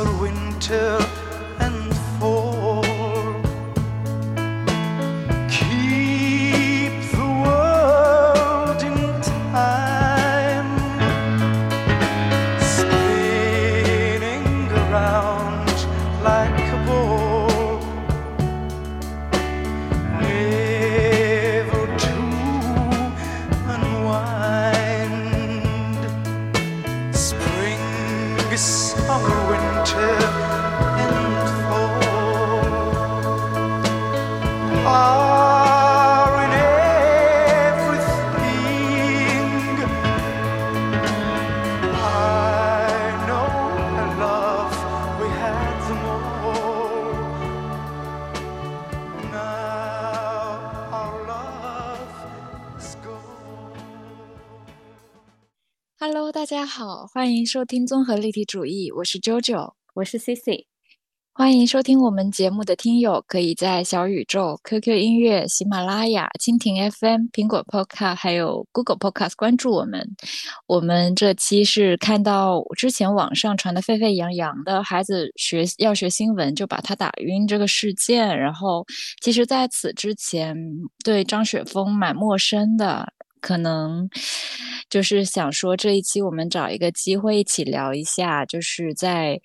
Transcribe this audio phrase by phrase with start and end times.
[0.00, 1.19] summer, winter,
[56.70, 59.72] 好，欢迎收听综合立体主义，我是 JoJo。
[59.92, 60.66] 我是 Cici，
[61.32, 70.08] 欢迎收听我们节目的听友，可以在小宇宙、QQ 音乐、喜马拉雅、蜻蜓 FM、苹果 Podcast 还有 Google Podcast 关注我们。
[70.68, 78.86] 我们这期是看到之前网上传的沸沸扬扬的孩子学要学新闻就把他打晕这个事件，然后
[79.20, 80.56] 其实在此之前
[81.04, 84.08] 对张雪峰蛮陌生的，可能
[84.88, 89.40] 就是想说这一期我们找一个机会一起聊一下，就是在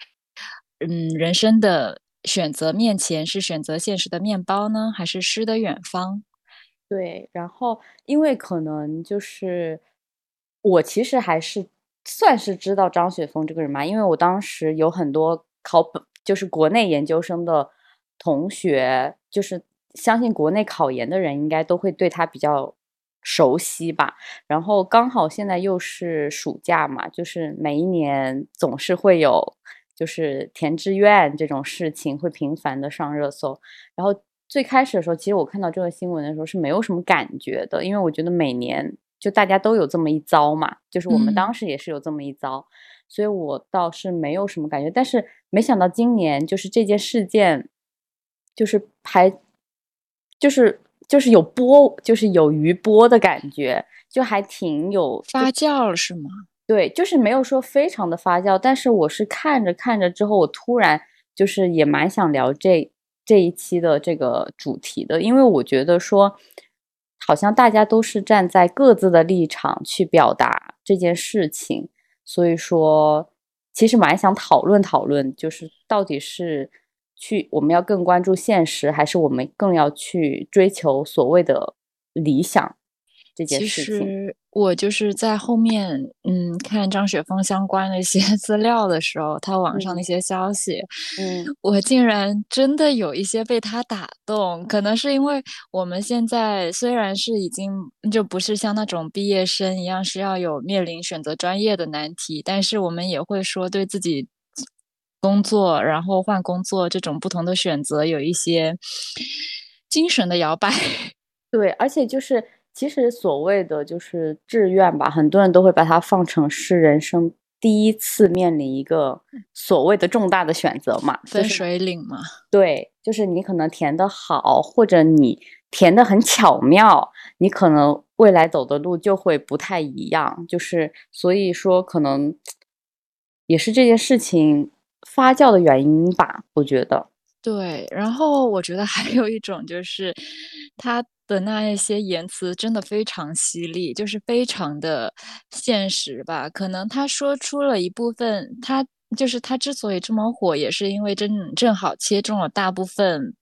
[0.79, 6.23] 嗯人生的选择面前，是选择现实的面包呢，还是诗的远方？
[6.87, 9.81] 对，然后因为可能就是
[10.61, 11.67] 我其实还是
[12.03, 17.71] 算是知道张雪峰这个人嘛，因为我当时有很多考本，就是国内研究生的
[18.19, 19.63] 同学，就是
[19.95, 22.75] 相信国内考研的人应该都会对他比较
[23.25, 24.13] 熟悉吧。
[24.47, 29.57] 然后刚好现在又是暑假嘛，就是每一年总是会有
[29.93, 33.59] 就是填志愿这种事情会频繁的上热搜，
[33.95, 34.21] 然后。
[34.47, 42.65] 最开始的时候，其实我看到这个新闻的时候是没有什么感觉的，因为我觉得每年就大家都有这么一遭嘛，就是我们嗯当时也是有这么一遭，
[43.09, 44.91] 所以我倒是没有什么感觉。
[44.91, 47.67] 但是没想到今年就是这件事件，
[48.55, 49.35] 就是还
[50.39, 56.29] 就是就是有波，就是有余波的感觉，就还挺有发酵了是吗？
[56.67, 60.99] 对，就是没有说非常的发酵，但是我是看着看着之后，我突然
[61.35, 62.91] 就是也蛮想聊这
[63.23, 66.35] 这一期的这个主题的，因为我觉得说，
[67.27, 71.89] 好像大家都是站在各自的立场去表达这件事情，
[72.23, 73.29] 所以说
[73.73, 76.71] 其实蛮想讨论讨论，就是到底是
[77.25, 81.73] 去我们要更关注现实，还是我们更要去追求所谓的
[82.13, 82.75] 理想
[83.35, 83.97] 这件事情。
[83.97, 90.79] 实我就是在后面，嗯，看张雪峰相关的一些 资料的时候，他网上的一些消息，
[91.19, 94.65] 嗯我竟然真的有一些被他打动。
[94.67, 97.71] 可能是因为我们现在虽然是已经
[98.09, 104.29] 就不是像那种毕业生一样是要有面临选择专业的难题，但是我们也会说对自己
[105.25, 108.77] 工作，然后换工作这种不同的选择有一些
[109.89, 110.69] 精神的摇摆。
[111.49, 119.21] 对，而且就是其实所谓的就是志愿吧，很多人都会把它放成是人生第一次面临一个
[119.53, 122.19] 所谓的重大的选择嘛，就分水岭嘛，
[122.51, 125.39] 对，就是你可能填的好，或者你
[125.71, 130.45] 填的很巧妙，你可能未来走的路就会不太一样。
[130.47, 132.35] 就是所以说，可能
[133.47, 134.71] 也是这件事情
[135.05, 137.07] 发酵的原因吧，我觉得。
[137.41, 140.11] 对，然后我觉得还有一种就是
[140.77, 145.13] 他的那一些言辞真的非常犀利，就是非常的
[145.51, 146.49] 现实吧。
[146.49, 148.83] 可能他说出了一部分，他
[149.15, 153.35] 就是他之所以这么火，也是因为正正好切中了大部分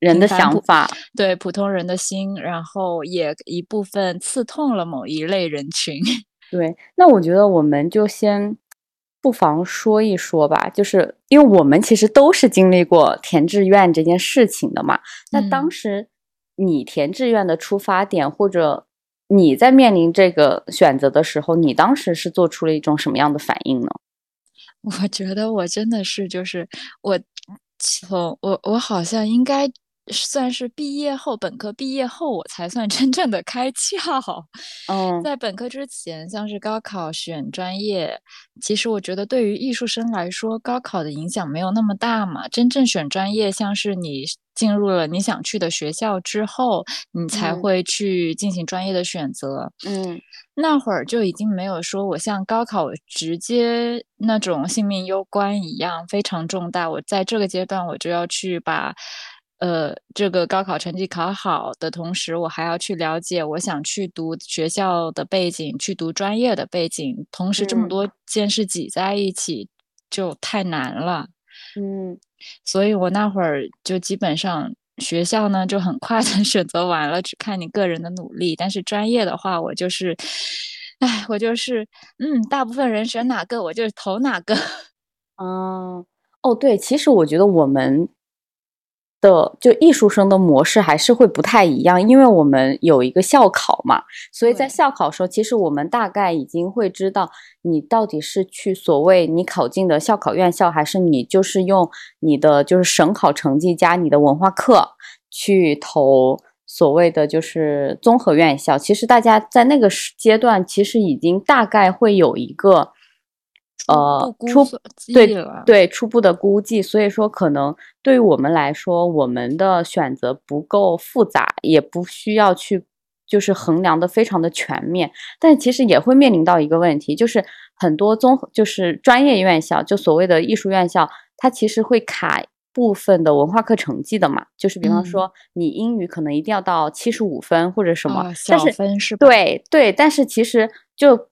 [0.00, 6.00] 人的想法，对普通人的心，然后也一部分刺痛了某一类人群。
[6.50, 8.56] 对，那我觉得我们就先
[9.20, 15.00] 不妨说一说吧，就是因为我们其实都是经历过填志愿这件事情的嘛。
[15.32, 16.08] 那当嗯时
[16.56, 18.86] 你填志愿的出发点，或者
[19.28, 23.88] 你在面临这个选择的时候，你当时是做出了一种什么样的反应呢？
[24.82, 26.68] 我觉得我真的是，就是
[27.02, 27.18] 我
[27.78, 29.68] 从我我好像应该
[30.10, 34.44] 算是毕业后，本科毕业后我才算 真正的开窍。
[34.86, 38.18] 嗯在本科之前，像是高考选专业，
[38.60, 42.48] 其实我觉得对于艺术生来说，高考的影响没有那么大嘛。
[42.48, 44.24] 真正选专业，像是你
[44.54, 49.72] 进入了你想去的学校之后，你才嗯会去进行专业的选择。
[49.86, 50.20] 嗯
[50.60, 56.90] 那会儿就已经没有说我像高考直接那种性命攸关一样非常重大。
[56.90, 58.92] 我在这个阶段我就要去把，
[59.58, 69.68] 呃，这个高考成绩考好的同时，我还要去了解我想去读学校的背景，去读专业的背景，同时这么嗯多件事挤在一起
[70.10, 71.26] 就太难了。
[71.76, 72.18] 嗯
[72.64, 78.54] 所以我那会儿就基本上学校呢就很快的 选择完了，只看你个人的努力。
[78.56, 80.16] 但是专业的话，我就是，
[81.00, 81.86] 哎，我就是，
[82.18, 84.54] 嗯，大部分人选哪个我就投哪个。
[85.36, 86.04] 嗯
[86.42, 88.08] 哦对，其实我觉得我们
[89.20, 97.30] 的就艺术生的模式还是会不太一样，因为我们有一个校考嘛，所以在校考时候，其实我们大概已经会知道
[97.62, 104.90] 你到底是去所谓你考进的校考院校，还是你就是用你的就是省考成绩加你的文化课
[105.30, 108.78] 去投所谓的就是综合院校。
[108.78, 112.92] 其实大家在那个时阶段，其实已经大概会有一个。
[113.88, 114.64] 呃，初
[115.12, 115.34] 对
[115.66, 122.84] 对初步的估计，所以说可能对于我们来说，我们的选择不够复杂，也不需要去
[123.26, 127.44] 就是衡量的非常的全面，但其实也会面临到一个问题，就是
[127.74, 132.42] 很多综合就是专业院校，就所谓的艺术院校，它其实会卡
[132.72, 135.04] 部分的文化课成绩的嘛，就是比方嗯。
[135.04, 139.26] 说你英语可能一定要到七十五分或者什么，但是分是吧？
[139.26, 141.28] 对对，但是其实就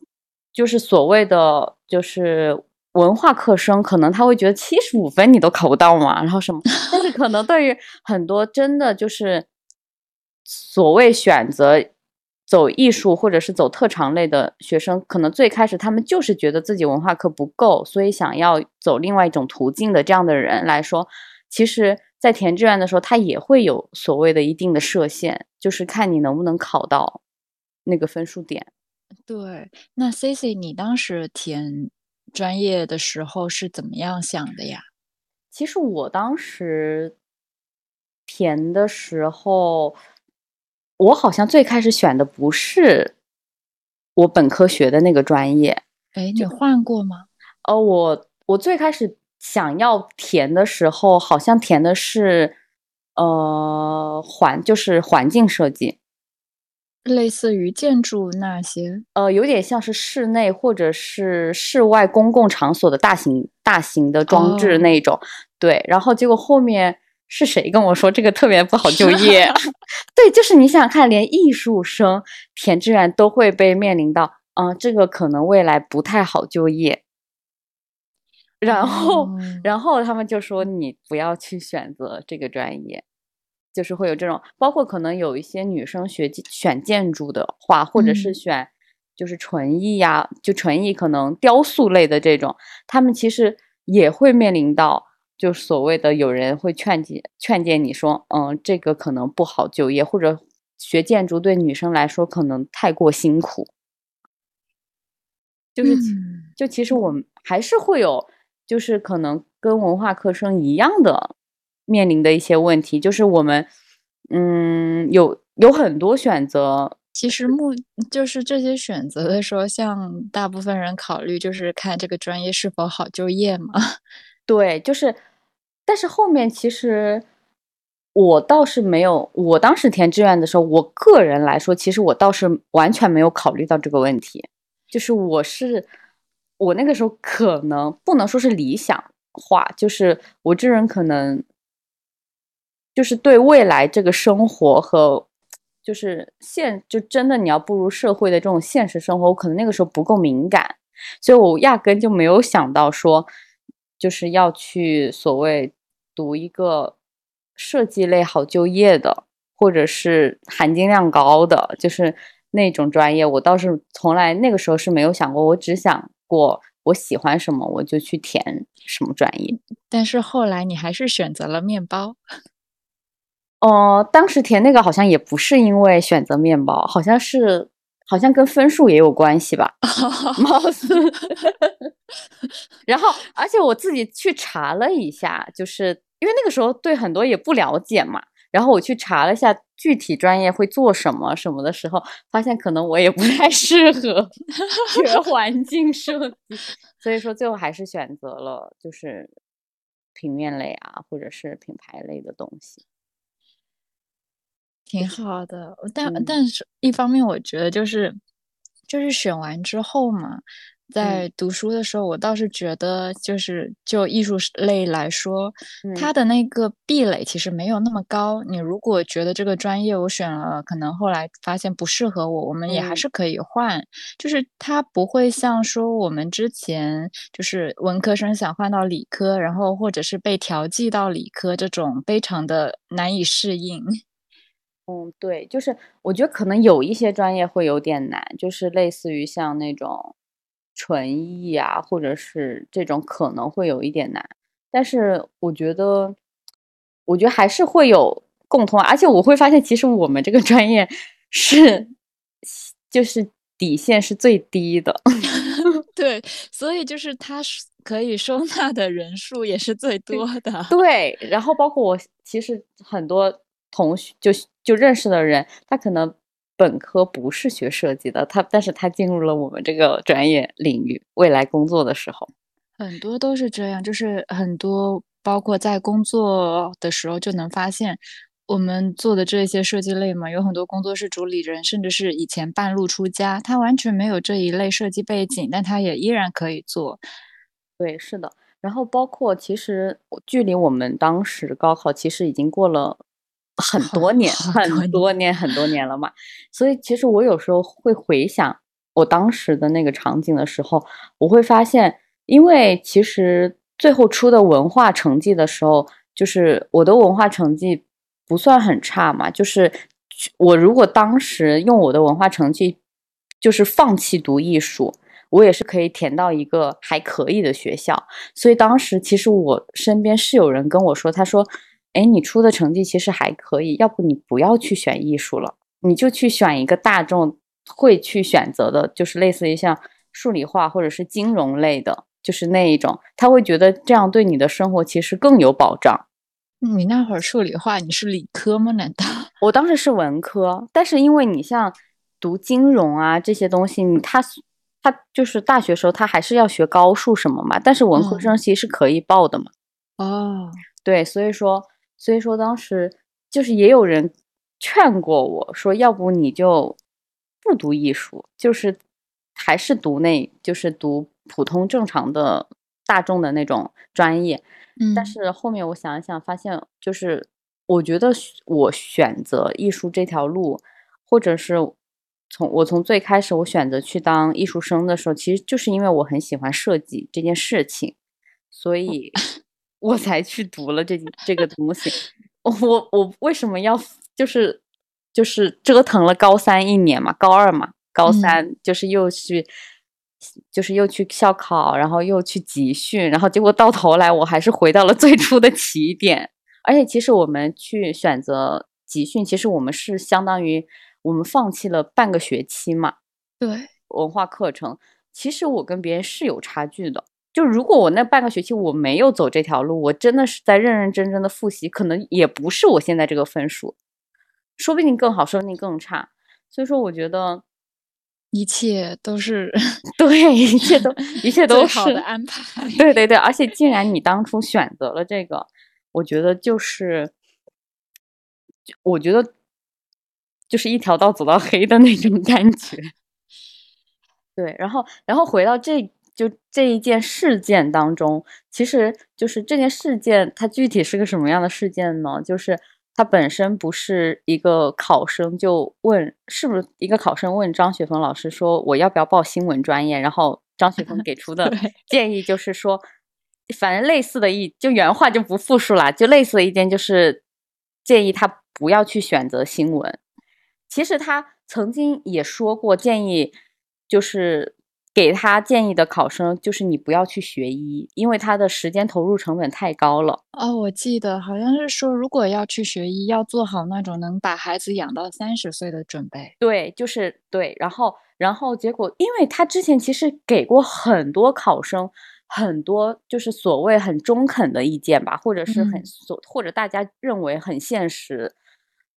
[0.56, 2.58] 就是所谓的就是
[2.92, 9.46] 文化课生，可能他会觉得七十五分你都考不到嘛，然后什么， 但是可能对于很多真的就是
[10.44, 11.84] 所谓选择
[12.46, 21.06] 走艺术或者是走特长类的学生，可能最开始他们就是觉得自己文化课不够，所以想要走另外一种途径的这样的人来说，
[21.50, 21.98] 其实。
[22.18, 27.20] 在填志愿的时候，他也会有所谓的一定的设限，就是看你能不能考到
[27.84, 28.66] 那个分数点。
[29.26, 31.90] 对，那 Cici，你当时填
[32.32, 34.80] 专业的时候是怎么样想的呀？
[35.50, 37.16] 其实我当时
[38.24, 39.96] 填的时候，
[40.96, 43.16] 我好像最开始选的不是
[44.14, 45.82] 我本科学的那个专业，
[46.12, 47.26] 哎，你换过吗？
[47.62, 52.56] 呃，我我最开始想要填的时候，好像填的是
[53.16, 55.98] 呃环，就是环境设计，
[57.06, 59.02] 类似于建筑那些？
[59.14, 65.18] 呃，有点像是室内或者是室外公共场所的大型大型的装置哦那种。
[65.58, 66.98] 对，然后结果后面
[67.28, 69.48] 是谁跟我说这个特别不好就业？
[70.14, 72.22] 对，就是你想想看，连艺术生
[72.54, 77.04] 填志愿都会被面临到，嗯、这个可能未来不太好就业。
[78.58, 83.04] 然后，哦然后他们就说你不要去选择这个专业，
[83.76, 88.68] 就是会有这种，包括可能有一些女生学建选建筑的话，或者是嗯选
[89.14, 92.56] 就是纯艺呀，就纯艺可能雕塑类的这种，
[92.86, 100.40] 他们其实也会面临到，就所谓的有人会劝诫劝诫你说，嗯，这个可能不好就业，或者
[100.78, 103.68] 学建筑对女生来说可能太过辛苦。
[105.74, 108.26] 就是、嗯就其实我们还是会有，
[108.66, 111.36] 就是可能跟文化课生一样的
[111.86, 113.66] 面临的一些问题，就是我们
[114.28, 117.74] 嗯有有很多选择，其实目
[118.10, 123.72] 就是这些选择的时候，像大部分人考虑就是看这个专业是否好就业嘛。
[124.44, 125.14] 对，就是，
[125.84, 127.22] 但是后面其实
[128.12, 134.44] 我倒是没有，我当时填志愿的时候，我个人来说，其实我倒是完全没有考虑到这个问题，
[134.88, 135.86] 就是我是
[136.58, 141.42] 我那个时候可能不能说是理想化，就是我这人可能
[142.96, 145.28] 就是对未来这个生活和
[145.82, 150.76] 就是现就真的你要步入社会的这种现实生活，我可能那个时候不够敏感，
[151.20, 153.26] 所以我压根就没有想到说，
[153.98, 155.74] 就是要去所谓
[156.14, 156.96] 读一个
[157.54, 159.24] 设计类好就业的，
[159.54, 162.16] 或者是含金量高的，就是
[162.52, 169.58] 那种专业，我倒是从来那个时候是没有想过，我只想过我喜欢什么我就去填什么专业。
[169.88, 172.16] 但是后来你还是选择了面包。
[173.60, 177.68] 呃，当时填那个好像也不是因为选择面包，好像是
[178.06, 179.74] 好像跟分数也有关系吧，
[180.42, 180.94] 貌似。
[182.86, 188.22] 然后，而且我自己去查了一下，就是因为那个时候对很多也不了解嘛，
[188.52, 194.28] 然后我去查了一下具体专业会做什么什么的时候，发现可能我也不太 适合
[195.04, 196.36] 学环境设计，
[197.00, 199.28] 所以说最后还是选择了就是
[200.14, 202.84] 平面类啊，或者是品牌类的东西。
[204.86, 208.14] 挺好的，但嗯但是一方面，我觉得就是
[208.86, 210.38] 就是选完之后嘛，
[210.94, 215.52] 在读书的时候，我倒是觉得就是就艺术类来说，
[215.92, 218.44] 它嗯的那个壁垒其实没有那么高。
[218.44, 223.84] 你如果觉得这个专业我选了，可能后来发现不适合我，我们也还嗯是可以换。
[224.18, 233.82] 就是它不会像说我们之前就是文科生想换到理科，然后或者是被调剂到理科这种非常的难以适应。
[234.86, 240.14] 嗯，对，就是我觉得可能有一些专业会有点难，就是类似于像那种
[240.74, 244.28] 纯艺啊，或者是这种可能会有一点难。
[244.70, 246.14] 但是我觉得，
[247.04, 250.88] 我觉得还是会有共同，而且我会发现，其实我们这个专业
[251.30, 251.88] 是
[252.90, 253.28] 就是
[253.58, 254.94] 底线是最低的。
[255.96, 260.64] 对，所以就是它是可以收 纳的人数也是最多的。
[260.70, 263.40] 对，然后包括我其实很多
[263.70, 264.30] 同学就
[264.62, 266.14] 就认识的人，他可能
[266.56, 272.28] 本科不是学设计的，他但是他进入了我们这个专业领域，未来工作的时候，
[272.78, 277.98] 很多都是这样，就是很多包括在工作的时候就能发现，
[278.46, 286.98] 我们做的这些设计类嘛，有很多工作室主理人，甚至是以前半路出家，他完全没有这一类设计背景，但他也依然可以做。
[287.78, 288.32] 对，是的。
[288.60, 292.98] 然后包括其实我距离我们当时高考其实已经过了
[293.56, 296.12] 很多年， 很多年，很多年了嘛。
[296.52, 298.56] 所以其实我有时候会回想
[298.94, 300.84] 我当时的那个场景的时候，
[301.18, 301.96] 我会发现，
[302.26, 307.84] 因为其实最后出的文化成绩的时候，就是我的文化成绩
[308.26, 309.72] 不算很差嘛，就是
[310.38, 312.78] 我如果当时用我的文化成绩，
[313.40, 314.94] 就是放弃读艺术。
[315.28, 321.44] 我也是可以填到一个还可以的学校，所以当时其实我身边是有人跟我说，他说
[321.96, 327.36] ：“哎，你出的成绩其实还可以，要不你不要去选艺术了，你就去选一个大众
[327.66, 329.78] 会去选择的，就是类似于像
[330.12, 336.06] 数理化或者是金融类的，就是那一种，他会觉得这样对你的生活其实更有保障。”
[336.60, 338.72] 你那会儿数理化，你是理科吗？
[338.72, 339.04] 难道？
[339.42, 341.72] 我当时是文科，但是因为你像
[342.20, 344.22] 读金融啊这些东西，你他。
[344.82, 349.46] 他就是大学时候，他还是要学高数什么嘛，但是文科生其实是可以报的嘛。
[349.96, 350.48] 哦，
[350.84, 351.60] 对，所以说，
[351.96, 352.96] 所以说当时
[353.30, 354.12] 就是也有人
[354.58, 356.76] 劝过我说，要不你就
[357.42, 358.78] 不读艺术，就是
[359.34, 362.48] 还是读那，就是读普通正常的
[362.86, 364.42] 大众的那种专业。
[364.80, 367.28] 嗯，但是后面我想一想，发现就是
[367.66, 368.12] 我觉得
[368.44, 370.60] 我选择艺术这条路，
[371.04, 371.56] 或者是。
[372.28, 377.94] 从我从最开始我选择去当艺术生的时候，其实就是因为我很喜欢设计这件事情，
[378.50, 379.12] 所以
[379.78, 381.90] 我才去读了这这个东西。
[382.42, 383.78] 我我为什么要
[384.14, 384.62] 就是
[385.12, 396.30] 就是折腾了高三一年嘛，高二嘛，高三就是又去、嗯、就是又去校考，然后又去集训，然后结果到头来我还是回到了最初的起点。
[396.64, 400.66] 而且其实我们去选择集训，其实我们是相当于。
[401.02, 402.94] 我们放弃了半个学期嘛？
[403.38, 403.48] 对，
[403.90, 404.76] 文化课程，
[405.12, 407.04] 其实我跟别人是有差距的。
[407.36, 413.76] 就如果我那半个学期我没有走这条路，我真的是在认认真真的复习，可能也不是我现在这个分数，
[414.56, 416.08] 说不定更好，说不定更差。
[416.48, 417.44] 所以说，我觉得
[418.30, 419.52] 一切都是
[419.98, 420.90] 对，一切都
[421.22, 422.66] 一切都是好的安排。
[422.78, 425.46] 对对对，而且既然你当初选择了这个，
[425.92, 427.12] 我觉得就是，
[428.82, 429.34] 我觉得。
[430.48, 432.76] 就是一条道走到黑的那种感觉，
[434.36, 435.82] 对，然后，然后回到这
[436.16, 442.22] 就这一件事件当中，其实就是这件事件它具体是个什么样的事件呢？
[442.24, 442.58] 就是
[442.94, 450.00] 它本身不是一个考生就问，是不是一个考生问张雪峰老师说我要不要报新闻专业？
[450.00, 451.52] 然后张雪峰 给出的
[451.86, 452.80] 建议就是说，
[453.58, 457.22] 反正类似的一，就原话就不复述啦，就类似的意见就是
[457.84, 459.98] 建议他不要去选择新闻。
[460.66, 463.32] 其实他曾经也说过，建议
[463.86, 464.55] 就是
[464.96, 470.24] 给他建议的考生，就是你不要去学医，因为他的时间投入成本太高了。
[470.32, 476.34] 哦，我记得好像是说，如果要去学医，要做好那种能把孩子养到三十岁的准备。
[476.38, 477.54] 对，就是对。
[477.60, 481.90] 然后，然后结果，因为他之前其实给过很多考生
[482.26, 488.34] 很多就是所谓很中肯的意见吧，或者是很嗯所、或者大家认为很现实，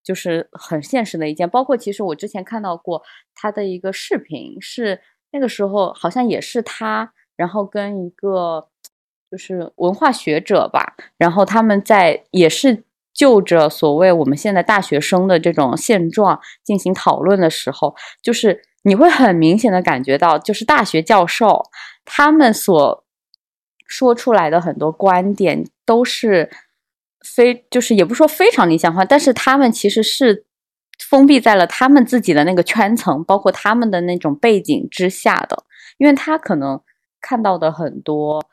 [0.02, 1.50] 就是很现实的意见。
[1.50, 3.02] 包括其实我之前看到过
[3.34, 5.02] 他的一个视频，是
[5.32, 8.68] 那个时候好像也是他，然后跟一个
[9.30, 21.62] 就是文化学者吧，然后他们在也是就着所谓我们现在大学生的这种现状进行讨论的时候，就是你会很明显的感觉到，就是大学教授
[22.04, 23.04] 他们所
[23.86, 26.50] 说出来的很多观点都是
[27.20, 30.44] 非，就是也不说非常理想化，但是他们其实是
[31.08, 35.64] 封闭在了他们自己的那个圈层，包括他们的那种背景之下的，
[35.98, 36.80] 因为他可能
[37.20, 38.44] 看到的很多。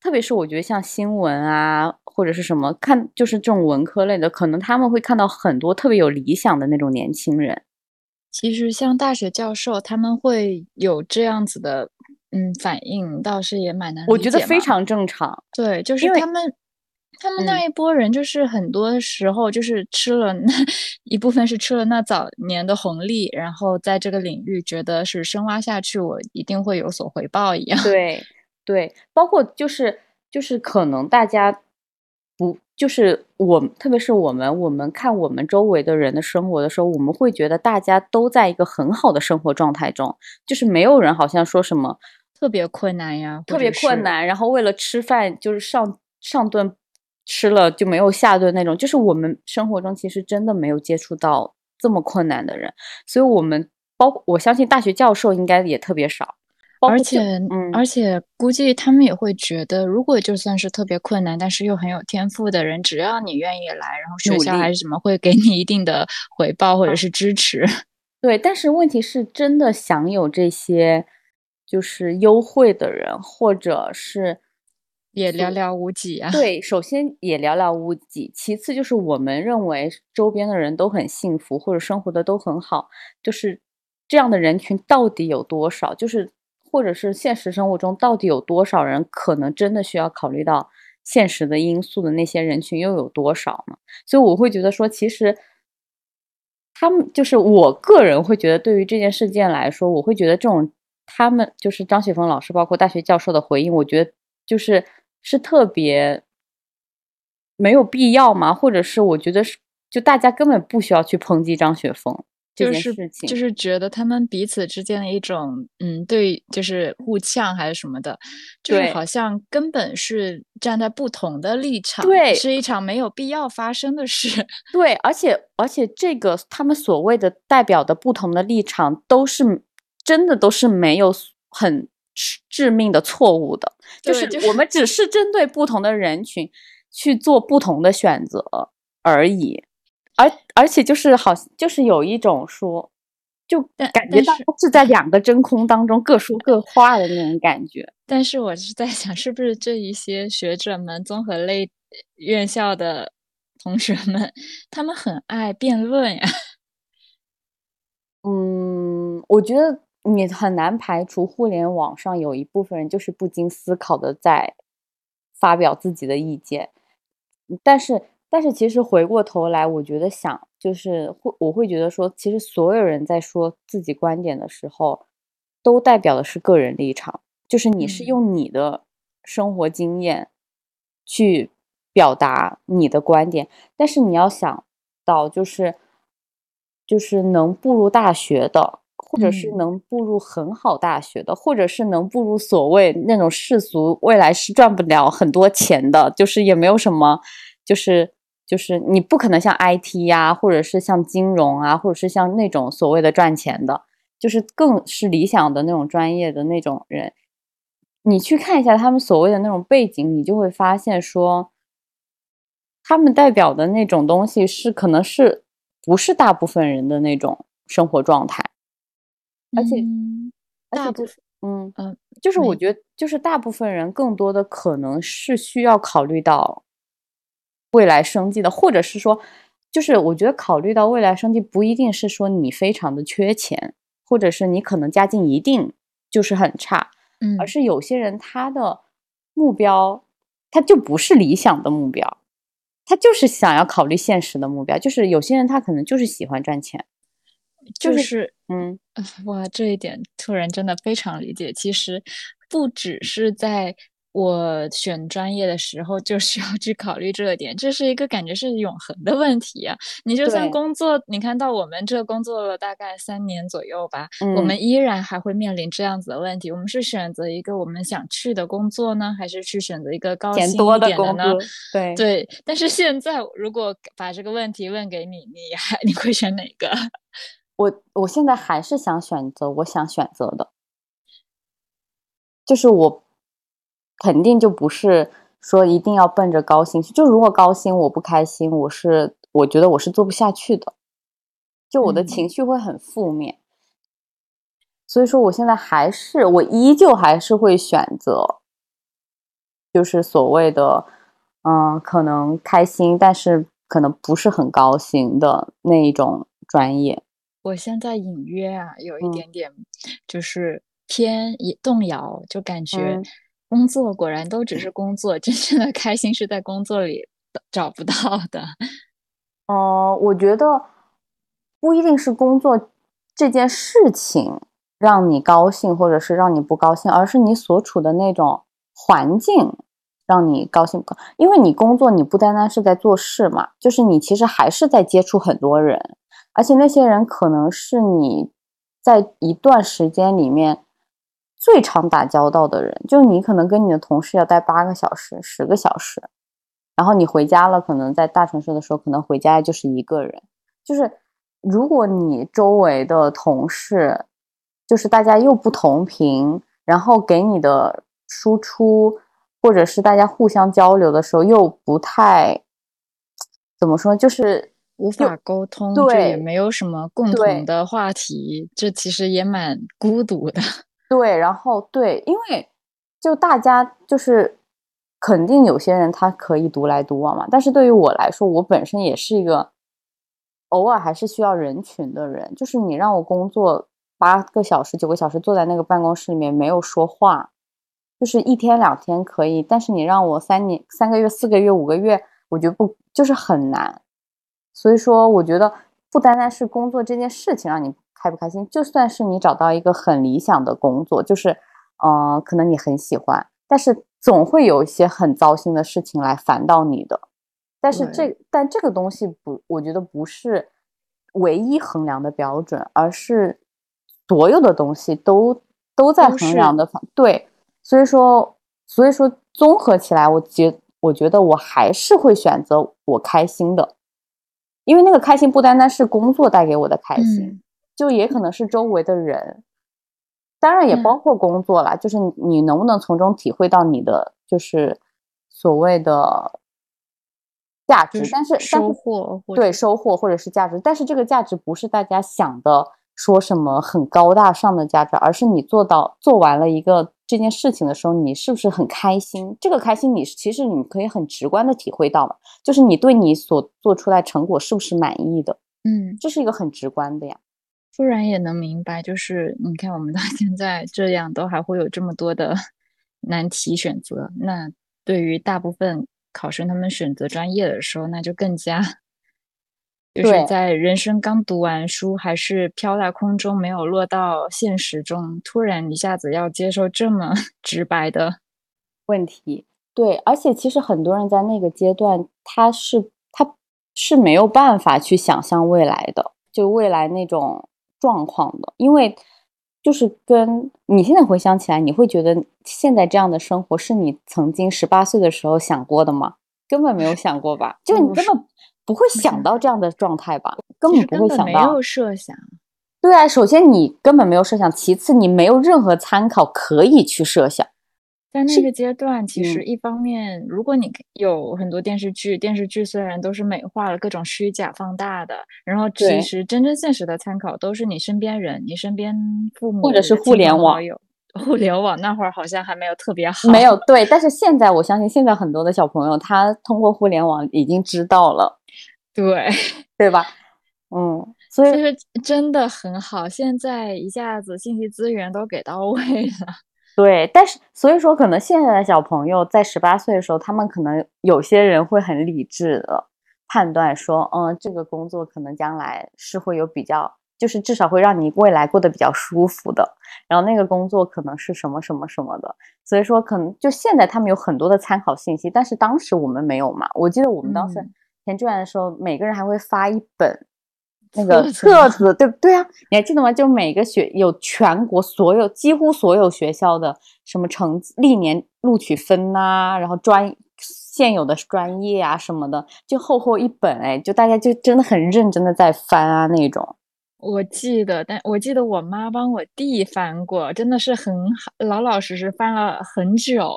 [0.00, 7.62] 特别是我觉得像新闻啊，或者是什么看，就是这种文科类的，可能他们会看到很多特别有理想的那种年轻人。
[8.30, 11.90] 其实像大学教授，他们会有这样子的
[12.30, 15.42] 嗯反应，倒是也蛮难我觉得非常正常。
[15.52, 16.54] 对，就是他们
[17.20, 20.52] 他们嗯那一波人，就是很多时候就是吃了那
[21.04, 27.82] 一部分是吃了那早年的红利，然后在这个领域觉得是深挖下去，我一定会有所回报一样。
[27.82, 28.22] 对
[28.64, 31.60] 对，包括就是就是可能大家
[32.36, 41.98] 不就是我，特别是我们，我们看我们周围的人的生活的时候，我们会觉得大家都在一个很好的生活状态中，就是没有人好像说什么
[42.38, 43.72] 特别困难呀，特别。
[43.72, 46.72] 困难，然后为了吃饭就是上上顿
[47.28, 52.72] 吃了就没有下顿那种，就是我们生活中其实真的没有接触到这么困难的人，
[53.06, 53.68] 所以我们
[53.98, 56.36] 包括我相信大学教授应该也特别少，
[56.80, 67.66] 而且，嗯而且估计他们也会觉得，如果就算是特别困难，但是又很有天赋的人，只要你愿意来，然后学校还是什么会给你一定的回报或者嗯是支持。
[68.22, 71.04] 对，但是问题是真的享有这些
[71.66, 74.40] 就是优惠的人，或者是
[75.18, 76.30] 也寥寥无几啊。
[76.32, 82.88] 对，首先也寥寥无几，其次就是我们认为周边的人都很幸福，或者生活的都很好，
[83.22, 83.60] 就是
[84.06, 85.94] 这样的人群到底有多少？
[85.94, 86.30] 就是
[86.70, 90.70] 或者是现实生活中到底有多少人可能真的需要考虑到
[91.04, 93.76] 现实的因素的那些人群又有多少呢？
[94.06, 95.36] 所以我会觉得说，其实
[96.74, 100.70] 他们就是我个人会觉得，对于这件事件来说，我会觉得这种
[101.06, 104.12] 他们就是张雪峰老师，包括大学教授的回应，我觉得
[104.46, 104.84] 就是
[105.30, 106.22] 是特别
[107.58, 108.54] 没有必要吗？
[108.54, 109.58] 或者是我觉得是
[109.90, 112.94] 就大家根本不需要去抨击张雪峰这就是
[113.26, 118.18] 就是觉得他们彼此之间的一种嗯，对，就是互呛还是什么的，
[118.62, 124.46] 就是好像根本是站在不同的立场，对是一场没有必要发生的事。
[124.72, 129.62] 对，而且而且这个他们所谓的代表的不同的立场，都是
[130.02, 131.14] 真的都是没有
[131.50, 131.86] 很
[132.18, 136.50] 致致命的错误的，就是就是我们只是针对不同的人群
[136.90, 138.44] 去做不同的选择
[139.02, 139.62] 而已，
[140.16, 142.90] 而而且就是好就是有一种说。
[143.46, 143.62] 就
[143.94, 147.90] 感觉到是在两个真空当中各说各话的那种感觉。
[148.04, 151.70] 但是我是在想，是不是这一些学者们、综合类
[152.16, 153.10] 院校的
[153.64, 154.30] 同学们，
[154.70, 156.22] 他们很爱辩论呀？
[158.28, 164.54] 嗯，我觉得你很难排除互联网上有一部分人就是不经思考的在
[165.34, 166.70] 发表自己的意见，
[167.62, 175.06] 但是但是其实回过头来，我觉得想就是会我会觉得说，其实所有人在说自己观点的时候，
[175.62, 178.06] 都代表的是个人立场，就是你是嗯。
[178.06, 178.84] 用你的
[179.24, 180.28] 生活经验
[181.04, 181.50] 去
[181.92, 184.64] 表达你的观点，但是你要想
[185.04, 185.76] 到就是
[186.86, 189.56] 就是能步入大学的，或者是嗯。
[189.56, 197.20] 能步入很好大学的，或者是能步入所谓那种世俗未来是赚不了很多钱的，就是也没有什么，
[197.64, 198.12] 就是
[198.46, 203.82] 就是你不可能像 IT 呀、或者是像金融啊，或者是像那种所谓的赚钱的，
[204.18, 207.14] 就是更是理想的那种专业的那种人，
[208.02, 211.50] 你去看一下他们所谓的那种背景，你就会发现说，
[212.84, 215.44] 他们代表的那种东西是可能是
[215.82, 218.42] 不是大部分人的那种生活状态，
[219.56, 220.32] 而且嗯
[220.70, 226.64] 大部而且就是嗯嗯就是我觉得就是大部分人更多的可能是需要考虑到
[227.72, 229.20] 未来生计的，或者是说，
[229.70, 235.72] 就是我觉得考虑到未来生计不一定是说你非常的缺钱，或者是你可能家境一定
[236.10, 237.38] 就是很差，嗯。
[237.38, 238.80] 而是有些人他的
[239.34, 240.02] 目标
[240.50, 242.18] 他就不是理想的目标，
[242.86, 246.86] 他就是想要考虑现实的目标，就是有些人他可能就是喜欢赚钱，
[247.78, 251.52] 就就是是嗯呃哇，这一点突然真的非常理解。
[251.52, 252.02] 其实
[252.48, 253.74] 不只是在
[254.12, 259.76] 我选专业的时候就 需要去考虑这点，这是一个感觉是永恒的问题啊。
[260.04, 266.50] 你就算工作，你看到我们这工作了大概三年左右吧，我嗯们依然还会面临这样子的问题。
[266.50, 271.34] 我们是选择一个我们想去的工作呢，还是去选择一个高薪多点的呢
[271.72, 276.68] 对对，但是现在如果把这个问题问给你，你还你会选哪个？
[277.58, 280.50] 我我现在还是想选择我想选择的，
[282.46, 283.02] 就是我
[283.98, 290.74] 肯定就不是说一定要奔着高薪去，就如果高薪我不开心，我是我觉得我是做不下去的，
[291.68, 292.06] 就我的嗯。
[292.06, 293.40] 情绪会很负面，
[294.86, 298.38] 所以说我现在还是我依旧还是会选择，
[299.72, 300.86] 就是所谓的
[301.42, 307.02] 嗯，可能开心，但是可能不是很高薪的那一种专业。
[307.48, 309.50] 我现在隐约啊，有一嗯点点
[310.06, 313.04] 就是偏一动摇，就感觉嗯
[313.48, 317.08] 工作果然都只是工作，真正的开心是在工作里
[317.50, 317.94] 找不到
[318.30, 318.42] 的。
[319.46, 320.62] 呃，我觉得
[321.58, 322.70] 不一定是工作
[323.14, 324.38] 这件事情
[324.78, 328.42] 让你高兴，或者是让你不高兴，而是你所处的那种
[328.74, 329.56] 环境
[330.06, 330.96] 让你高兴不高。
[331.16, 335.96] 因为你工作，你不单单是在做事嘛，就是你其实还是在接触很多人，
[336.38, 338.30] 而且那些人可能是你
[338.80, 340.64] 在一段时间里面
[341.36, 346.00] 最常打交道的人，就你可能跟你的同事要待八个小时、十个小时。
[346.76, 350.22] 然后你回家了，可能在大城市的时候，可能回家就是一个人。
[350.62, 350.92] 就是
[351.40, 354.04] 如果你周围的同事，
[354.64, 359.00] 就是大家又不同频，然后给你的输出，
[359.42, 362.44] 或者是大家互相交流的时候又不太
[363.58, 370.40] 怎么说，就是无法沟通，对这也没有什么共同的话题，这其实也蛮孤独的。
[370.88, 372.48] 对，然后对，因为
[373.00, 374.38] 就大家就是
[375.00, 379.50] 肯定有些人他可以独来独往嘛，但是对于我来说，我本身也是一个
[380.48, 382.32] 偶尔还是需要人群的人。
[382.34, 387.30] 就是你让我工作八个小时、九个小时，坐在那个办公室里面没有说话，
[387.98, 393.82] 就是一天两天可以，但是你让我三年、三个月、四个月、五个月，我觉得不就是很难。
[394.60, 395.54] 所以说，我觉得
[395.88, 401.30] 不单单是工作这件事情让你开不开心，就算是你找到一个很理想的工作，就是，
[401.80, 407.02] 嗯、呃，可能你很喜欢，但是总会有一些很糟心的事情来烦到你的。
[407.60, 410.48] 但是这，但这个东西不，我觉得不是
[411.12, 413.38] 唯一衡量的标准，而是
[414.08, 415.40] 所有的东西都
[415.76, 417.28] 都在衡量的方对。
[417.62, 418.34] 所以说，
[418.66, 423.76] 所以说综合起来，我觉我觉得我还是会选择我开心的。
[424.68, 427.42] 因为那个开心不单单是工作带给我的开心，嗯、
[427.74, 429.42] 就也可能是周围的人，
[430.38, 431.74] 当然也包括工作啦。
[431.74, 434.78] 嗯、就是你能不能从中体会到你的就是
[435.30, 436.38] 所谓的
[437.66, 449.36] 价值，但是收获对收获或者是价值，但是这个价值不是大家想的说什么很高大上的价值，而是你做到做完了一个这件事情的时候，你是不是很开心？
[449.40, 455.38] 这个开心你其实你可以很直观的体会到嘛，就是你对你所做出来成果是不是满意的？
[455.64, 457.18] 嗯，这是一个很直观的呀。
[457.74, 462.34] 突然也能明白，就是你看我们到现在这样，都还会有这么多的
[463.00, 464.10] 难题选择。
[464.16, 464.50] 那
[464.84, 468.60] 对于大部分考生，他们选择专业的时候，那就更加。
[470.02, 478.20] 就是在人生刚读完书，还是飘在空中，没有落到现实中，突然一下子要接受这么 直白的
[478.86, 479.46] 问题。
[479.74, 483.34] 对，而且其实很多人在那个阶段，他是他
[483.74, 487.48] 是没有办法去想象未来的，就未来那种
[487.80, 488.96] 状况的，因为
[489.62, 496.14] 就是跟你现在回想起来，你会觉得现在这样的生活是你曾经十八岁的时候想过的吗？
[496.48, 497.58] 根本没有想过吧？
[497.64, 498.24] 就你根本。
[498.68, 500.36] 不会想到这样的状态吧？
[500.58, 502.14] 根本不会想到，没有设想。
[502.82, 507.46] 对啊，首先你根本没有设想，其次你没有任何参考可以去设想。
[508.12, 515.14] 在那个阶段，其实嗯一方面，如果你有很多电视剧，电视剧虽然都是美化了各种虚假放大的，
[515.46, 518.94] 然后其实真正现实的参考都是你身边人，你身边
[519.34, 520.60] 父母或者是互联网。
[521.18, 528.38] 互联网那会儿好像还没有特别好，没有对，但是现在我相信，现在很多的小朋友他通过互联网已经知道了，
[528.94, 529.28] 对
[529.76, 530.06] 对吧？
[530.70, 536.34] 嗯，所以其实真的很好，现在一下子信息资源都给到位了。
[536.76, 542.86] 对，但是所以说，可能现在的小朋友在十八岁的时候，他们可能有些人会很理智的
[543.26, 549.74] 判断说，嗯，这个工作可能将来是会有比较就是至少会让你未来过得比较舒服的。
[550.06, 556.68] 然后那个工作可能是什么什么什么的，所以说可能就现在他们有很多的参考信息，但是当时我们没有嘛。
[556.74, 557.70] 我记得我们当时嗯
[558.04, 560.26] 填志愿的时候，每个人还会发一本
[560.94, 562.46] 那个册子册子，对不对啊？
[562.70, 563.12] 你还记得吗？
[563.12, 576.56] 就每个学有全国所有几乎所有学校的什么成绩历年录取分呐、然后专现有的专业啊什么的，就厚厚一本哎，就大家就真的很认真的在翻啊那种。
[576.98, 583.32] 我记得，但我记得我妈帮我弟翻过，真的是很好，老老实实翻了很久。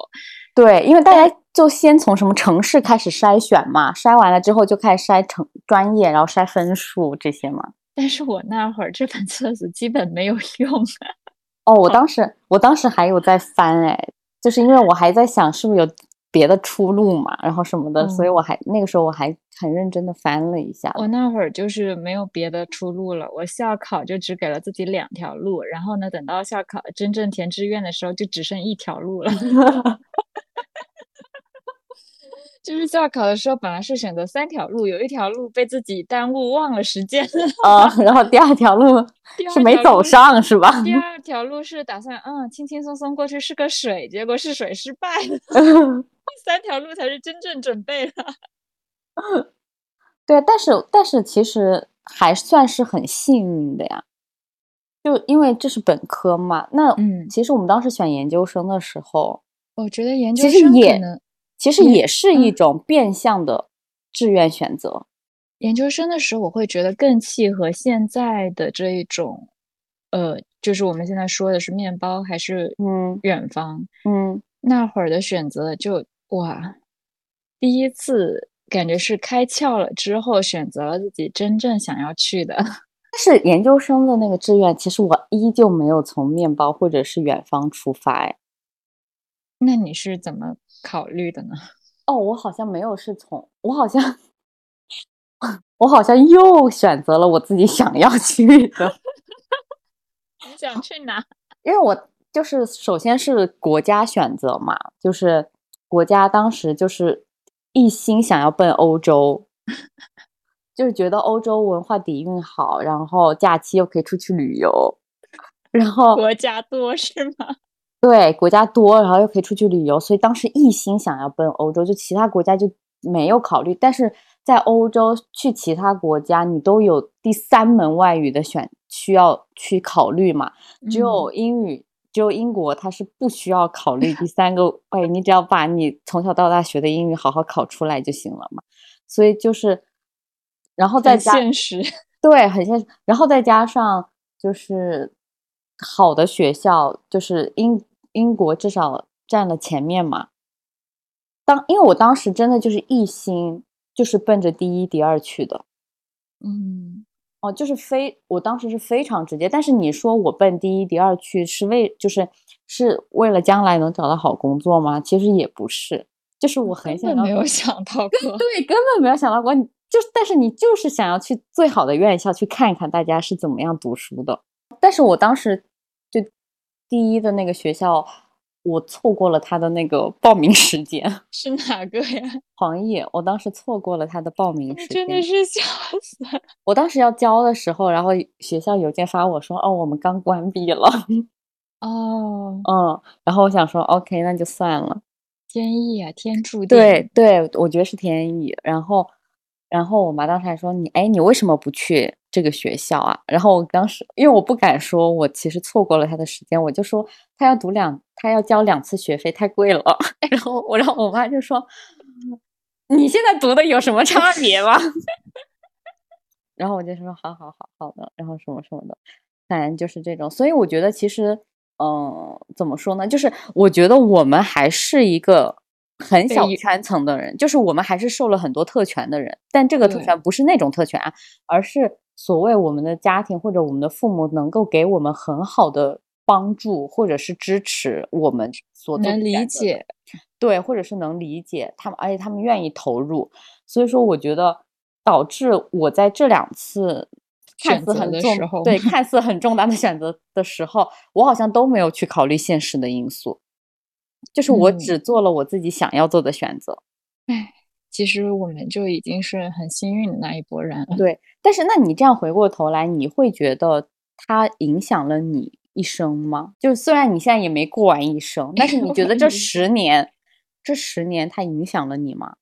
[0.53, 7.73] 对，因为大家就先从什么城市开始筛选嘛，筛完了之后就开始筛成专业，然后筛分数这些嘛。
[7.93, 10.71] 但是我那会儿这本册子基本没有用，
[11.65, 13.97] 哦，我当时我当时还有在翻哎，
[14.41, 15.87] 就是因为我还在想是不是有
[16.31, 20.91] 别的出路嘛，然后什么的，所以嗯我还那个时候我还很认真的翻了一下。
[20.95, 29.31] 我那会儿就是没有别的出路了，我校考就只给了自己两条路，然后呢，等到校考真正填志愿的时候，就只剩一条路了。
[32.63, 37.27] 就是校考的时候，本来是选择三条路，有一条路被自己耽误忘了时间，
[37.65, 39.01] 啊、然后第二条路
[39.35, 40.79] 第是没走上是吧？
[40.83, 45.39] 第二条路是打算嗯轻轻松松过去试个水，结果试水失败了。
[46.31, 48.11] 第三条路才是真正准备了。
[50.25, 54.03] 对，但是但是其实还算是很幸运的呀，
[55.03, 56.67] 就因为这是本科嘛。
[56.71, 59.41] 那嗯其实我们当时选研究生的时候，
[59.75, 61.19] 我觉得研究其实也能
[61.57, 63.67] 其实也也是一嗯种变相的
[64.13, 65.05] 志愿选择。
[65.59, 69.47] 研究生的时候，我会觉得更契合现在的这一种，
[70.09, 76.75] 呃，就是我们现在说的是面包还是嗯远方，嗯，那会儿的选择就哇，
[77.59, 82.55] 第一次感觉是开窍了之后，选择了自己真正想要去的。
[83.11, 88.13] 但是研究生的那个志愿，其实我依旧没有从面包或者是远方出发。
[88.13, 88.37] 哎，
[89.59, 91.49] 那你是怎么考虑的呢？
[92.05, 94.17] 哦，我好像没有是从，我好像
[95.79, 98.95] 我好像又选择了我自己想要去的。
[100.49, 101.21] 你想去哪？
[101.63, 105.49] 因为我就是首先是国家选择嘛，就是
[105.89, 107.25] 国家当时就是
[107.73, 109.47] 一心想要奔欧洲，
[110.75, 114.97] 就是觉得欧洲文化底蕴好，然后假期又可以出去旅游，
[115.71, 117.55] 然后国家多是吗？
[118.01, 123.75] 对国家多，然后又可以出去旅游，所以当时一心想要奔欧洲，就其他国家就没有考虑。
[123.75, 124.11] 但是
[124.43, 130.51] 在欧洲去其他国家，你都有第三门外语的选需要去考虑嘛。
[130.89, 138.61] 只有嗯英语，只有英国它是不需要考虑第三个，哎，你只要把你从小到大学的英语好好考出来就行了嘛。
[139.07, 139.83] 所以就是，
[140.75, 141.81] 然后再加现实。
[142.21, 142.85] 对，很现实。
[143.05, 145.13] 然后再加上就是
[145.79, 150.29] 好的学校，就是英英国至少占了前面嘛。
[151.43, 155.65] 当因为我当时真的就是一心就是奔着第一、第二去的。
[156.39, 157.05] 嗯，
[157.41, 159.49] 哦，就是非，我当时是非常直接。
[159.49, 162.29] 但是你说我奔第一、第二去是为，就是
[162.67, 164.99] 是为了将来能找到好工作吗？
[164.99, 166.05] 其实也不是，
[166.39, 168.37] 就是我很想要本没有想到过。
[168.37, 174.41] 对，根本没有想到过，你就是，但是你就是想要去最好的院校去看一看大家是怎么样读书的。
[174.79, 175.63] 但是我当时
[176.11, 176.21] 就
[176.87, 178.05] 第一的那个学校，
[178.63, 182.21] 我错过了他的那个报名时间，是哪个呀？
[182.55, 185.07] 黄奕，我当时错过了他的报名时间。
[185.07, 185.61] 真的是笑
[186.01, 186.41] 死了。
[186.63, 190.87] 我当时要交的时候，然后学校邮件发我说，哦，我们刚关闭了。
[191.79, 195.01] 哦，嗯，然后我想说，OK，那就算了。
[195.47, 196.67] 天意啊，天注定。
[196.67, 198.55] 对对，我觉得是天意。
[198.63, 199.07] 然后，
[199.69, 203.19] 然后我妈当时还说你，哎，你为什么不去这个学校啊？
[203.27, 207.05] 然后我当时因为我不敢说我其实错过了他的时间，我就说
[207.37, 209.83] 他要读两，他要交两次学费，太贵了。
[210.31, 211.67] 然后我，然后我妈就说，
[212.87, 214.77] 你现在读的有什么差别吗？
[216.55, 218.95] 然后我就说好好好好的，然后什么什么的，
[219.49, 220.29] 反正就是这种。
[220.29, 221.39] 所以我觉得其实，
[221.77, 223.07] 嗯、怎么说呢？
[223.07, 225.55] 就是我觉得我们还是一个
[225.97, 229.35] 很小圈层的人，就是我们还是受了很多特权的人。
[229.51, 231.11] 但这个特权不是那种特权啊，
[231.47, 239.85] 而是所谓我们的家庭或者我们的父母能够给我们很好的帮助或者是支持我们所能理解。
[240.37, 243.31] 对，或者是能理解他们，而且他们愿意投入，
[243.65, 244.65] 所以说我觉得
[245.03, 247.07] 导致我在这两次
[247.63, 253.39] 看似很重的时候对 看似很重大的选择的时候，我好像都没有去考虑现实的因素，
[254.33, 256.79] 就是我嗯只做了我自己想要做的选择。
[257.27, 257.53] 唉，
[257.91, 260.95] 其实我们就已经是很幸运的那一波人了。
[260.97, 266.53] 对，但是那你这样回过头来，你会觉得它影响了你一生吗？
[266.59, 270.11] 就虽然你现在也没过完一生，但是你觉得这 十年，
[270.63, 272.35] 这十年它影响了你吗？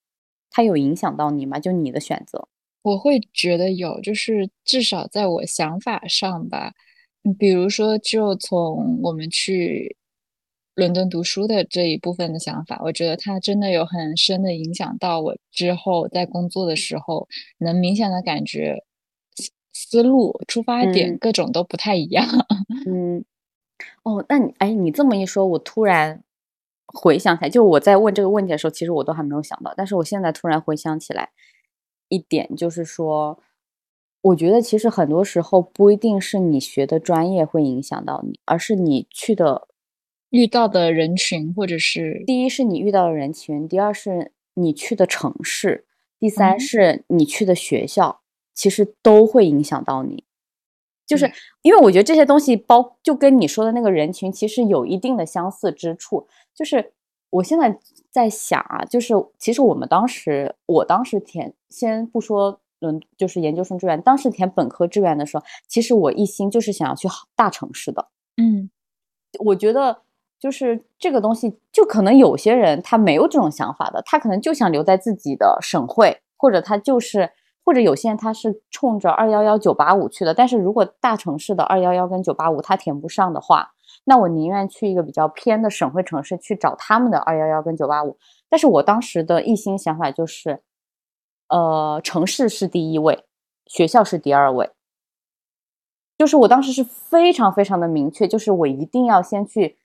[0.52, 1.60] 它有影响到你吗？
[1.60, 2.48] 就你的选择？
[2.82, 6.74] 我会觉得有，就是至少在我想法上吧，
[7.24, 9.98] 嗯比如说，就从我们去
[10.80, 17.28] 伦敦读书的这一部分的想法，我觉得它真的有很深的影响到我之后在工作的时候，
[17.60, 18.84] 能明显的感觉
[19.36, 22.26] 思思路、出发点嗯各种都不太一样。
[22.88, 23.24] 嗯，
[24.04, 26.24] 哦，那你哎，你这么一说，我突然
[26.88, 31.30] 回想起来，就我在问这个问题的时候，其实我都还没有想到，但是我现在突然回想起来
[32.08, 33.39] 一点，就是说，
[34.22, 39.68] 我觉得其实很多时候不一定是你学的专业会影响到你，而是你去的，
[40.30, 45.86] 遇到的人群，或者是第一是你遇到的人群，第二是你去的城市，
[46.20, 48.22] 第三嗯是你去的学校，
[48.54, 50.24] 其实都会影响到你。
[51.08, 51.32] 就是
[51.63, 56.28] 因为我觉得这些东西包就跟你说的那个人群其实有一定的相似之处。
[56.54, 56.94] 就是
[57.32, 57.80] 我现在
[58.12, 68.10] 在想啊，就是其实我们当时，我当时填，先不说伦，就是研究生志愿，当时填本科志愿的时候，其实我一心就是想要去好大城市的。
[68.38, 68.70] 嗯
[69.39, 70.02] 我觉得
[70.39, 77.30] 就是这个东西，就可能有些人他没有这种想法的，他可能就想留在自己的省会，或者他就是，
[77.65, 80.34] 或者有些人他是冲着二幺幺九八五去的。
[80.34, 83.71] 但是如果大城市的二幺幺跟九八五他填不上的话，
[84.06, 88.17] 那我宁愿去一个比较偏的省会城市去找他们的二幺幺跟九八五。
[88.47, 90.62] 但是我当时的一心想法就是，
[91.49, 93.25] 呃，城市是第一位，
[93.65, 94.69] 学校是第二位。
[96.17, 99.78] 就是我当时是非常非常的明确，就是我一定要先去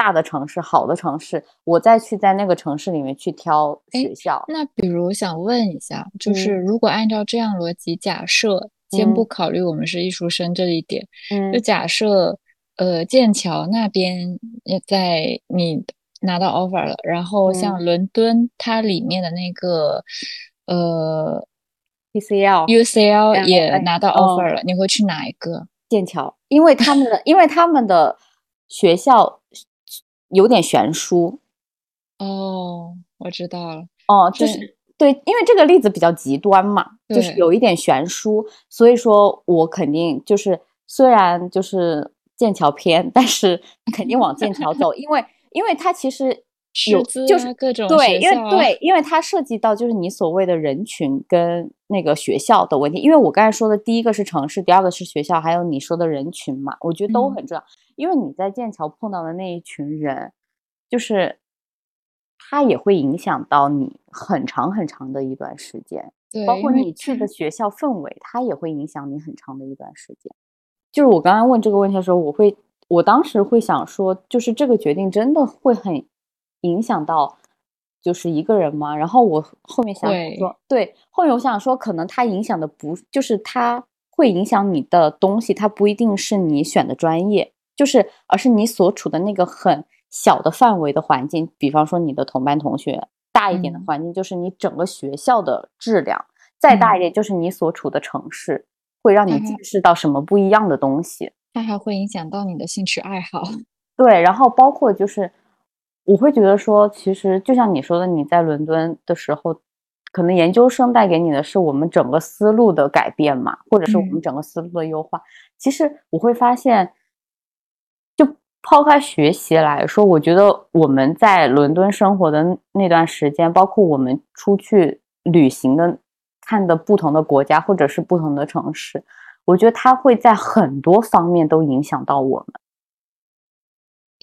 [0.00, 4.42] 大的城市、好的城市，我再去在那个城市里面去挑学校。
[4.48, 12.38] 那比如想问一下，就嗯是如果按照这样逻辑假设，先不嗯考虑我们是艺术生这一点，嗯就假设
[12.78, 15.84] 呃剑桥那边也在你
[16.22, 20.02] 拿到 offer 了，然后像嗯伦敦它里面的那个
[20.64, 21.46] 呃
[22.14, 25.66] UCL 嗯哎也拿到嗯 offer 了，你会去哪一个？
[25.90, 28.16] 剑桥，因为他们的因为他们的
[28.68, 29.39] 学校
[30.30, 31.38] 有点悬殊。
[32.18, 43.62] 哦，我知道了，哦，就是是对，因为这个例子比较极端嘛，就是有一点悬殊，所以说我肯定就是虽然就是剑桥偏，但是
[43.96, 46.44] 肯定往剑桥走，因为因为它其实
[46.90, 52.98] 有师资就是啊各种对，因为对，因为它涉及到就是你所谓的人群跟那个学校的问题。
[53.00, 57.64] 因为我刚才说的第一个是城市，第二个是学校，还有你说的人群嘛，我觉得都嗯很重要。
[57.96, 60.32] 因为你在剑桥碰到的那一群人，
[60.88, 61.38] 就是
[62.38, 66.12] 他也会影响到你很长很长的一段时间。
[66.32, 70.32] 对，包括你去的学校氛围，它也会影响你很长的一段时间。
[70.92, 72.56] 就是我刚刚问这个问题的时候，我会，
[72.86, 76.04] 我当时会想说，就是这个决定真的会很
[76.62, 77.36] 影响到，
[78.02, 78.96] 就是一个人吗？
[78.96, 93.08] 然后我后面想说，对，后面我想说，可能它影响的不，就是它会影响你的东西，它不一定是你选的专业，就是而是你所处的那个很小的范围的环境，比方说你的同班同学。
[93.32, 96.22] 大一点的嗯环境就是你整个学校的质量，
[96.58, 98.66] 再大一点就是你所处的城市，
[99.02, 101.32] 会让你嗯见识到什么不一样的东西。
[101.54, 103.42] 它还会影响到你的兴趣爱好。
[103.96, 105.32] 对，然后包括就是，
[106.04, 109.60] 我会觉得说，其实就像你说的，你在伦敦的时候，
[110.12, 115.22] 可能研究生带给你的是我们整个思路的改变嘛，或者是我们嗯整个思路的优化。
[115.56, 116.92] 其实我会发现，
[118.16, 118.26] 就
[118.62, 125.98] 抛开学习来说，我觉得我们在伦敦生活的那段时间，包括我们出去旅行的、
[126.40, 129.04] 看的不同的国家或者是不同的城市，
[129.44, 132.46] 我觉得它会在很多方面都影响到我们。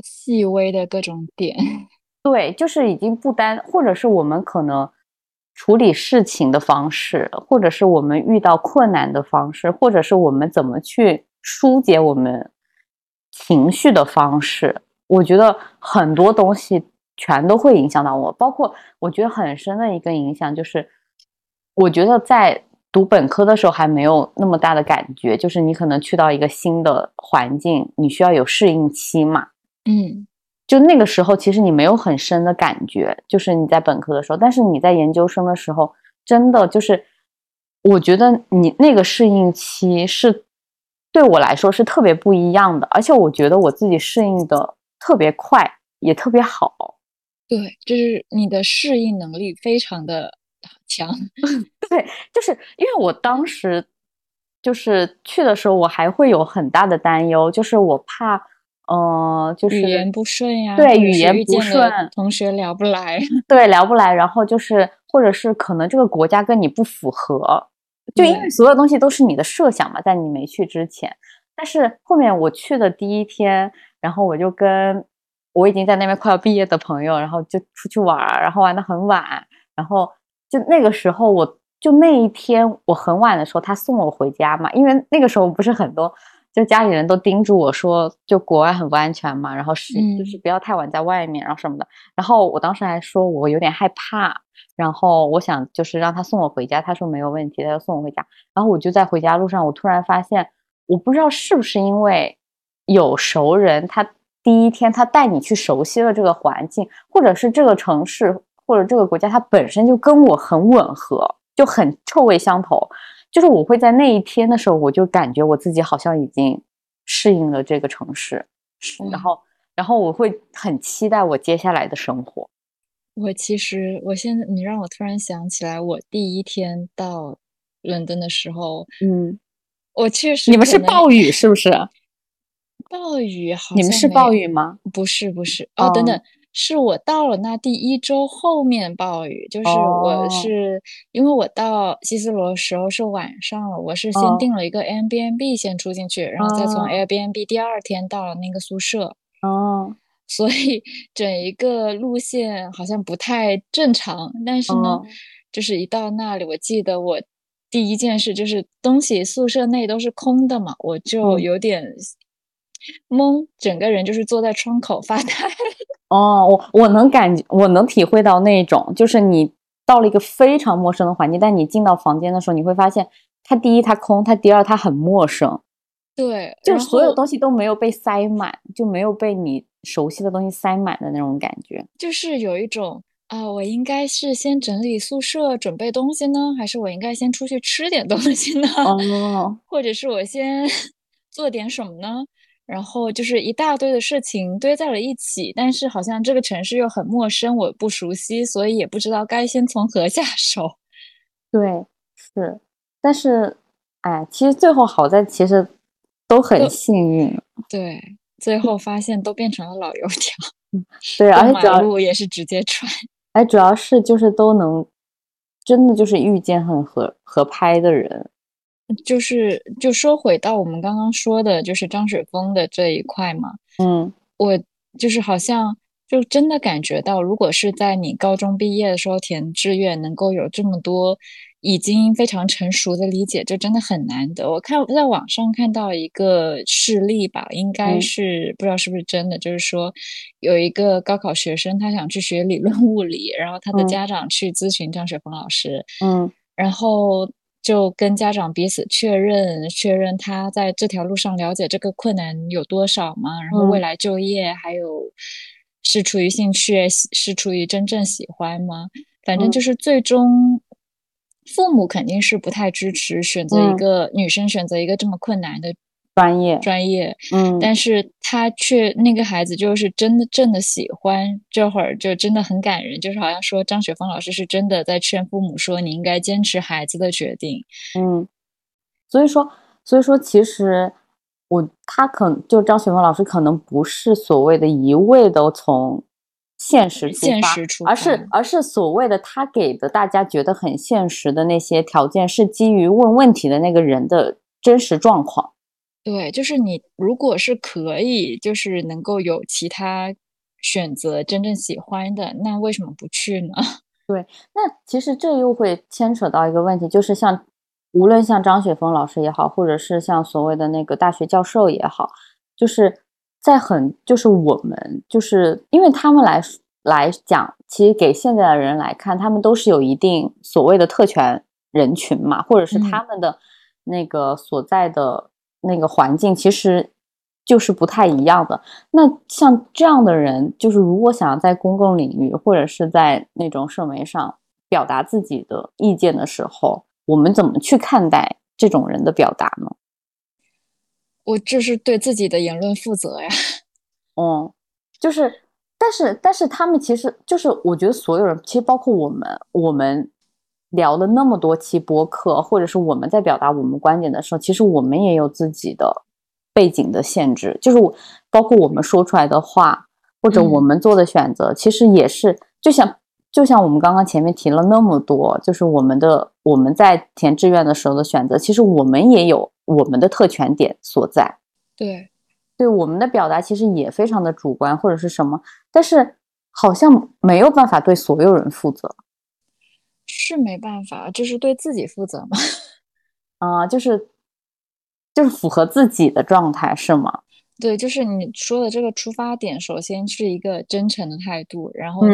[0.04, 1.56] 细微的各种点，
[2.24, 4.90] 对，就是已经不单，或者是我们可能
[5.54, 12.52] 处理事情的方式，或者是我们遇到困难的方式，或者是我们怎么去疏解我们
[13.32, 16.84] 情绪的方式，我觉得很多东西
[17.16, 18.32] 全都会影响到我。
[18.34, 20.90] 包括我觉得很深的一个影响就是，
[21.76, 29.48] 我觉得在读本科的时候还没有那么大的感觉，就是你可能去到一个新的环境，你需要有适应期嘛。
[29.88, 30.28] 嗯，
[30.68, 35.94] 就那个时候，其实你没有很深的感觉，就是你在本科的时候，但是你在研究生的时候，
[36.26, 37.06] 真的就是，
[37.84, 40.44] 我觉得你那个适应期是
[41.12, 46.76] 对我来说是特别不一样的，而且我觉得我自己适应的特别快，也特别好。
[47.48, 50.38] 对，就是你的适应能力非常的
[50.86, 51.08] 强。
[51.90, 53.86] 对，就是因为我当时
[54.62, 58.46] 就是去的时候，我还会有很大的担忧，就是我怕，
[58.88, 63.20] 呃，就是语言不顺呀，对语言不顺同学聊不来。
[63.48, 67.68] 对聊不来，然后就是或者是可能这个国家跟你不符合，
[68.16, 71.14] 就因为所有东西都是你的设想嘛，在你没去之前。
[71.56, 73.70] 但是后面我去的第一天，
[74.00, 75.04] 然后我就跟
[75.52, 79.22] 我已经在那边快要毕业的朋友，然后就出去玩儿，然后玩的很晚，
[79.76, 80.10] 然后
[80.50, 86.14] 就那个时候我就那一天我很晚的时候，他送我回家嘛，因为那个时候不是很多。
[86.58, 91.88] 就家里人都叮嘱我说，就国外很不安全嘛，然后是就是嗯不要太晚在外面，然后什么的。
[92.16, 94.42] 然后我当时还说我有点害怕，
[94.76, 98.26] 然后我想就是让他送我回家，他说没有问题，他就送我回家。
[98.56, 100.50] 然后我就在回家路上，我突然发现，
[100.88, 102.40] 我不知道是不是因为
[102.88, 104.10] 有熟人，他
[104.42, 108.36] 第一天他带你去熟悉了这个环境，或者是这个城市
[108.66, 112.90] 或者这个国家，它本身就跟我很吻合，就很臭味相投。
[113.38, 116.60] 就是我会在那一天的时候，我就感觉我自己好像已经
[117.06, 118.48] 适应了这个城市，
[119.12, 119.40] 然后
[119.76, 122.50] 然后我会很期待我接下来的生活。
[123.14, 127.38] 我其实，我现在你让我突然想起来，我第一天到
[127.84, 129.40] 伦敦的时候，嗯，
[129.94, 131.70] 我确实你们是暴雨是不是？
[132.90, 134.80] 暴雨，好你们是暴雨吗？
[134.92, 136.22] 不是不是哦，等哦等，
[136.54, 140.30] 是我到了那第一周后面暴雨，就是我哦。
[140.30, 140.82] 是
[141.12, 144.38] 因为我到西斯罗的时候是晚上了，我是先哦。
[144.40, 146.88] 订了一个 Airbnb 先住进去，然后再从哦。
[146.88, 149.96] Airbnb 第二天到了那个宿舍，哦。
[150.28, 150.84] 所以
[151.14, 154.32] 整一个路线好像不太正常。
[154.46, 155.06] 但是呢哦，
[155.52, 157.22] 就是一到那里，我记得我
[157.70, 161.42] 第一件事就是东西宿舍内都是空的嘛，我就嗯。
[161.42, 161.84] 有点
[163.10, 165.34] 懵，整个人就是坐在窗口发呆。
[166.10, 169.52] 哦，我我能感觉，我能体会到那种，就是你
[169.86, 173.08] 到了一个非常陌生的环境，但你进到房间的时候，你会发现，
[173.44, 175.60] 它第一它空，它第二它很陌生，
[176.16, 181.86] 对，就是所有东西都没有被塞满，就没有被你熟悉的东西塞满的那种感觉。
[181.98, 188.68] 就是有一种啊，我应该是先整理宿舍准备东西呢，还是我应该先出去吃点东西呢？
[188.78, 190.66] 哦， 或者是我先
[191.30, 192.24] 做点什么呢？
[192.68, 200.78] 然后就是一大堆的事情堆在了一起，但是好像这个城市又很陌生，我不熟悉，所以也不知道该先从何下手。
[201.50, 202.60] 对，是，
[203.02, 203.56] 但是，
[204.02, 205.66] 哎，其实最后好在其实
[206.28, 207.40] 都很幸运，
[207.70, 208.00] 对，
[208.38, 210.36] 最后发现都变成了老油条，
[211.18, 212.92] 对，而且主要，路也是直接穿。
[213.32, 214.86] 哎，主要是就是都能，
[215.64, 218.30] 真的就是遇见很合合拍的人，
[219.06, 224.12] 就是就说回到我们刚刚说的，就是张雪峰的这一块嘛，嗯。
[224.38, 224.60] 我
[225.00, 225.76] 就是好像
[226.08, 231.18] 就真的感觉到，如果是在你高中毕业的时候填志愿，能够有这么多
[231.60, 234.50] 已经非常成熟的理解，就真的很难得。
[234.52, 238.02] 我看在网上看到一个事例吧，应该嗯。
[238.02, 239.92] 是不知道是不是真的，就是说
[240.40, 243.88] 有一个高考学生，他想去学理论物理，然后他的嗯。
[243.88, 246.32] 家长去咨询张雪峰老师，嗯。
[246.56, 247.28] 然后
[247.68, 253.82] 就跟家长彼此确认，确认他在这条路上了解这个困难有多少嘛，然后未嗯。
[253.82, 255.12] 来就业还有
[255.84, 258.88] 是出于兴趣，是出于真正喜欢吗？
[259.26, 259.52] 反正嗯。
[259.52, 260.62] 就是最终
[261.56, 263.76] 父母肯定是不太支持选择一嗯。
[263.76, 265.76] 个女生选择一个这么困难的
[266.18, 277.64] 专业，专业，嗯但是他却那个孩子就是真的真的喜欢，这会儿就真的很感人，就是好像说张雪峰老师是真的在劝父母说你应该坚持孩子的决定。
[278.00, 278.28] 嗯，
[279.08, 279.48] 所以说，
[279.86, 280.92] 所以说，其实
[281.50, 286.04] 我他可能就张雪峰老师可能不是所谓的一味的从
[286.58, 295.52] 现实出发，现实出而是而是所谓的他给的大家觉得很现实的那些条件，是基于问问题的那个人的真实状况。
[296.08, 300.16] 对，就是你如果是可以，就是能够有其他
[300.62, 303.54] 选择，真正喜欢的，那为什么不去呢？
[304.08, 307.46] 对那其实这又会牵扯到一个问题，就是像
[307.92, 312.10] 无论像张雪峰老师也好，或者是像所谓的那个大学教授也好，
[312.56, 313.02] 就是
[313.42, 323.38] 在很就是我们就是因为他们来说来讲，其实给现在的人来看，他们都是有一定所谓的特权人群嘛，或者是他们的
[323.84, 325.30] 那个所在的
[325.62, 326.92] 那个环境，其实
[327.46, 328.62] 就是不太一样的。
[328.92, 334.38] 那像这样的人，就是如果想要在公共领域或者是在那种社媒上
[334.70, 339.72] 表达自己的意见的时候，我们怎么去看待这种人的表达呢？
[341.24, 343.28] 我这是对自己的言论负责呀。
[344.16, 344.52] 嗯，
[345.00, 345.42] 就是，
[345.78, 350.10] 但是但是他们其实就是，我觉得所有人，其实包括我们，我们
[350.70, 356.04] 聊了那么多期播客，或者是我们在表达我们观点的时候，其实我们也有自己的
[356.54, 357.94] 背景的限制，就是我
[358.30, 359.88] 包括我们说出来的话，
[360.22, 360.64] 或者我嗯。
[360.64, 362.96] 们做的选择，其实也是就像
[363.32, 371.38] 就像我们刚刚前面提了那么多，就是我们的我们在填志愿的时候的选择，其实我们也有我们的特权点所在。
[371.76, 372.10] 对，
[372.58, 375.40] 对我们的表达其实也非常的主观或者是什么，
[375.72, 376.16] 但是
[376.52, 378.96] 好像没有办法对所有人负责
[380.28, 382.38] 是没办法，就是对自己负责嘛。
[383.40, 384.10] 啊、就是
[385.14, 387.22] 就是符合自己的状态是吗？
[387.60, 392.06] 对，就是你说的这个出发点，首先是一个真诚的态度，然后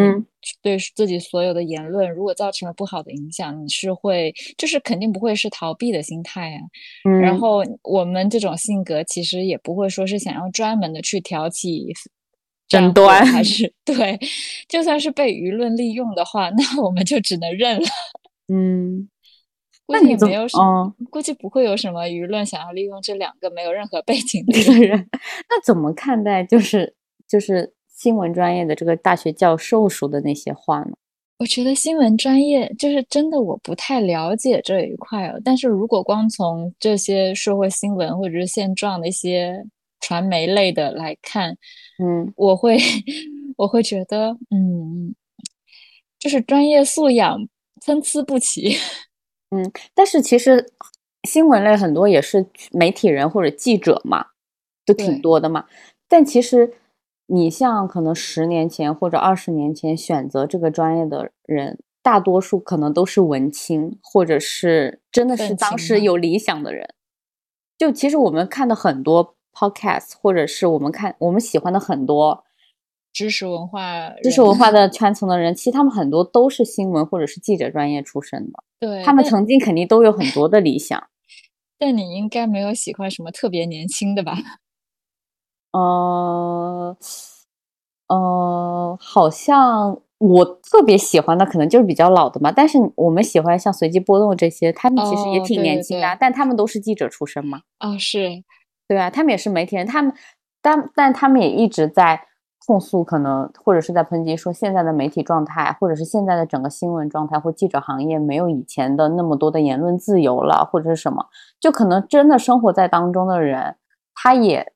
[0.61, 6.59] 对自己所有的言论，如果造成了不好的影响，你是会，就是肯定不会是逃避的心态啊。
[7.03, 11.93] 嗯，然后我们这种性格，其实也不会说是想要专门的去挑起
[12.67, 14.19] 争端还 是对，
[14.67, 17.85] 就算是被舆论利用的话，那我们就只能认了。
[18.51, 19.07] 嗯，
[19.85, 24.59] 估计那你没有什么，嗯估计不会有什么舆论想要利用这两个没有任何背景的。
[24.85, 25.09] 人，
[25.49, 26.95] 那怎么看待就是
[27.27, 30.91] 就是新闻专业的这个大学教授说的那些话呢？
[31.39, 39.61] 我觉得新闻专业就是真的我不太了解这一块哦，但是如果光从这些社会新闻或者是现状的一些
[40.03, 41.57] 传媒类的来看，
[42.03, 42.77] 嗯我会
[43.55, 45.15] 我会觉得，嗯，
[46.19, 47.47] 就是专业素养
[47.79, 48.75] 参差不齐。
[49.51, 50.73] 嗯，但是其实
[51.23, 54.25] 新闻类很多也是媒体人或者记者嘛，
[54.85, 55.65] 都挺多的嘛。
[56.09, 56.73] 但其实
[57.27, 66.93] 你像可能十年前或者二十年前选择这个专业的人，大多数可能都是文青，或者是真的是当时有理想的人。
[67.77, 72.43] 就其实我们看的很多 podcast，或者是我们看我们喜欢的很多
[73.11, 81.01] 知识文化知识文化的圈层的人，其实他们很多都是新闻或者是记者专业出身的，对，他们曾经肯定都有很多的理想。
[81.77, 84.37] 但你应该没有喜欢什么特别年轻的吧？
[85.73, 86.95] 呃，
[88.07, 98.43] 呃，好像我特别喜欢的可能就是比较老的嘛，但是我们喜欢像随机波动这些，他们其实也挺年轻的啊，对但他们都是记者出身嘛，哦，是，
[98.87, 100.13] 对啊，他们也是媒体人，他们
[100.61, 102.27] 但但他们也一直在
[102.65, 111.25] 控诉，可能或者是在抨击说现在的媒体状态，或者是现在的整个新闻状态或记者行业没有以前的那么多的言论自由了，或者是什么，
[111.59, 113.75] 就可能真的生活在当中的人，
[114.15, 114.73] 他也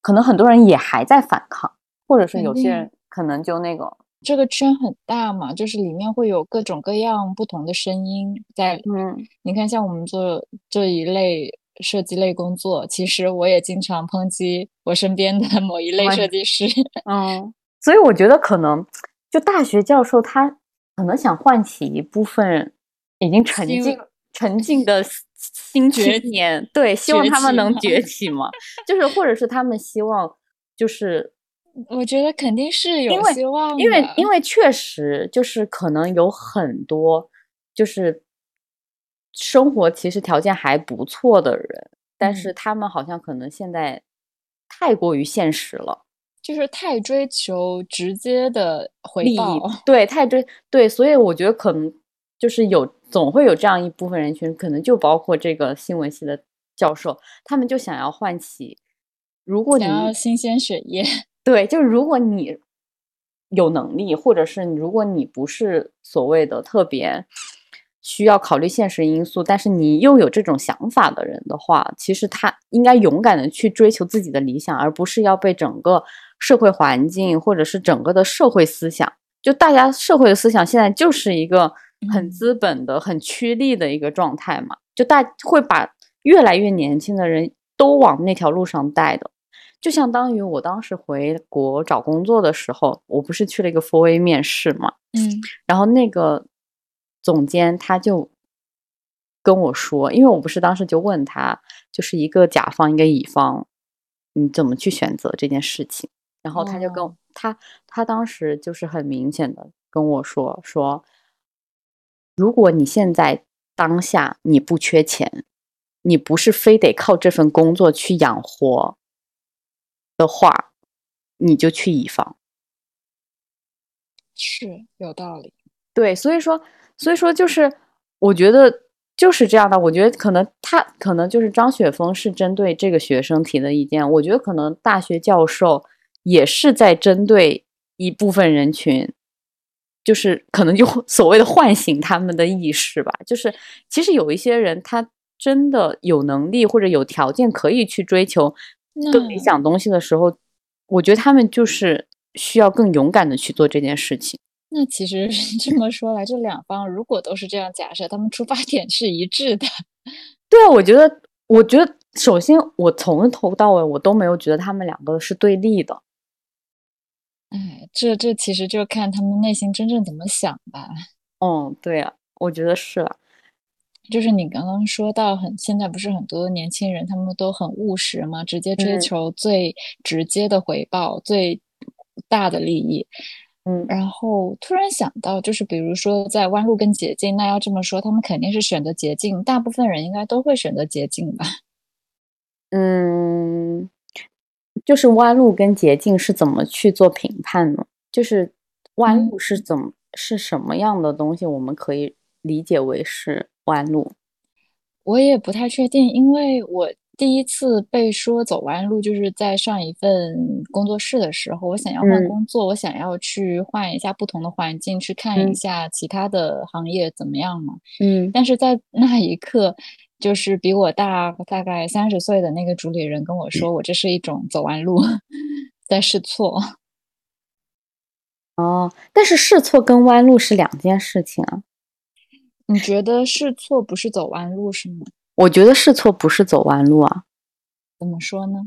[0.00, 1.70] 可能很多人也还在反抗，
[2.08, 8.80] 或者是有些人可能就那个，这个圈很大嘛，就是里面会有各种各样不同的声音在。
[8.92, 11.50] 嗯你看，像我们做这一类
[11.80, 16.66] 设计类工作，其实我也经常抨击我身边的某一类哎设计师。
[17.10, 18.84] 嗯， 所以我觉得可能
[19.30, 20.58] 就大学教授他
[20.96, 22.72] 可能想唤起一部分
[23.18, 23.98] 已经沉新浸
[24.32, 25.02] 沉浸的
[25.72, 28.50] 新崛青年，对，希望他们能崛起嘛，
[28.86, 30.36] 就是或者是他们希望
[30.76, 31.32] 就是
[31.88, 37.30] 我觉得肯定是有希望因为的因为确实就是可能有很多
[37.74, 38.22] 就是
[39.32, 44.02] 生活其实条件还不错的人，但是嗯他们好像可能现在
[44.68, 46.04] 太过于现实了。
[46.42, 49.60] 就是太追求直接的回报。
[49.86, 51.94] 对，太追对，所以我觉得可能
[52.36, 56.42] 就是有总会有这样一部分人群，可能就包括这个新闻系的
[56.74, 58.76] 教授，他们就想要唤起，
[59.44, 61.04] 如果你想要新鲜血液，
[61.44, 62.58] 对，就是如果你
[63.50, 67.24] 有能力，或者是如果你不是所谓的特别
[68.02, 76.02] 需要考虑现实因素，但是你又有这种想法的人的话，其实他应该勇敢的去追求自己的理想，而不是要被整个
[76.38, 81.72] 社会环境或者是整个的社会思想，就大家社会的思想现在就是一个
[82.12, 82.30] 很嗯。
[82.30, 85.88] 资本的、很趋利的一个状态嘛，就大会把
[86.22, 89.30] 越来越年轻的人都往那条路上带的。
[89.80, 95.40] 就相当于我当时回国找工作的时候，我不是去了一个 Four A 面试嘛，嗯。
[95.66, 96.44] 然后那个
[97.22, 98.30] 总监他就
[99.42, 103.66] 跟我说，因为我不是当时就问他，就是一个甲方一个乙方，
[104.34, 106.10] 你怎么去选择这件事情？
[106.42, 111.02] 然后他就跟我、哦他他当时就是很明显的跟我说说，
[112.36, 115.46] 如果你现在当下你不缺钱，
[116.02, 118.98] 你不是非得靠这份工作去养活
[120.18, 120.72] 的话，
[121.38, 122.36] 你就去乙方。
[124.34, 125.54] 是有道理。
[125.94, 126.62] 对，所以说，
[127.02, 127.72] 所以说就是，
[128.20, 128.72] 我觉得
[129.16, 129.76] 就是这样的。
[129.76, 135.84] 我觉得可能他可能就是张雪峰是针对这个学生提的意见，我觉得可能大学教授
[136.22, 137.64] 也是在针对
[137.96, 139.12] 一部分人群
[140.04, 143.12] 就是可能就所谓的唤醒他们的意识吧。
[143.26, 143.52] 就是
[143.88, 148.54] 其实有一些人他真的有能力或者有条件可以去追求
[149.12, 150.38] 更理想东西的时候，
[150.86, 154.38] 我觉得他们就是需要更勇敢的去做这件事情。
[154.74, 155.28] 那其实
[155.60, 159.66] 这么说来，这两方如果都是这样假设，他们出发点是一致的。
[160.48, 166.02] 对啊，我觉得，我觉得首先我从头到尾我都没有觉得他们两个是对立的。
[167.50, 170.88] 哎，这这其实就看他们内心真正怎么想吧。
[171.40, 173.16] 嗯，对啊，我觉得是啊。
[174.10, 181.60] 就是你刚刚说到很，现在不是很多年轻人他们都很务实嘛，直接追嗯求最直接的回报、最
[182.28, 183.06] 大的利益。
[183.64, 191.44] 嗯然后突然想到，就是比如说在弯路跟捷径，那要这么说，他们肯定是选择捷径，大部分人应该都会选择捷径吧？
[192.70, 193.88] 嗯，
[194.84, 197.86] 就是弯路跟捷径是怎么去做评判呢？
[198.10, 198.52] 就是
[198.96, 204.12] 弯嗯路是怎么是什么样的东西，我们可以理解为是弯路？
[205.04, 206.92] 我也不太确定，因为我
[207.22, 210.36] 第一次被说走弯路，就是在上一份
[210.72, 217.74] 工作室的时候，我想要换嗯工作，我想要去换一下不同的环境，去看一嗯下其他的行业怎么样嘛。
[218.00, 219.76] 嗯但是在那一刻，
[220.18, 225.00] 就是比我大大概三十岁的那个主理人跟我说，我这是一种走弯路，
[225.86, 226.60] 在试错。
[228.58, 231.62] 哦，但是试错跟弯路是两件事情啊。
[232.66, 235.06] 你觉得试错不是走弯路是吗？
[235.42, 237.24] 我觉得试错不是走弯路啊。
[237.98, 238.60] 怎么说呢？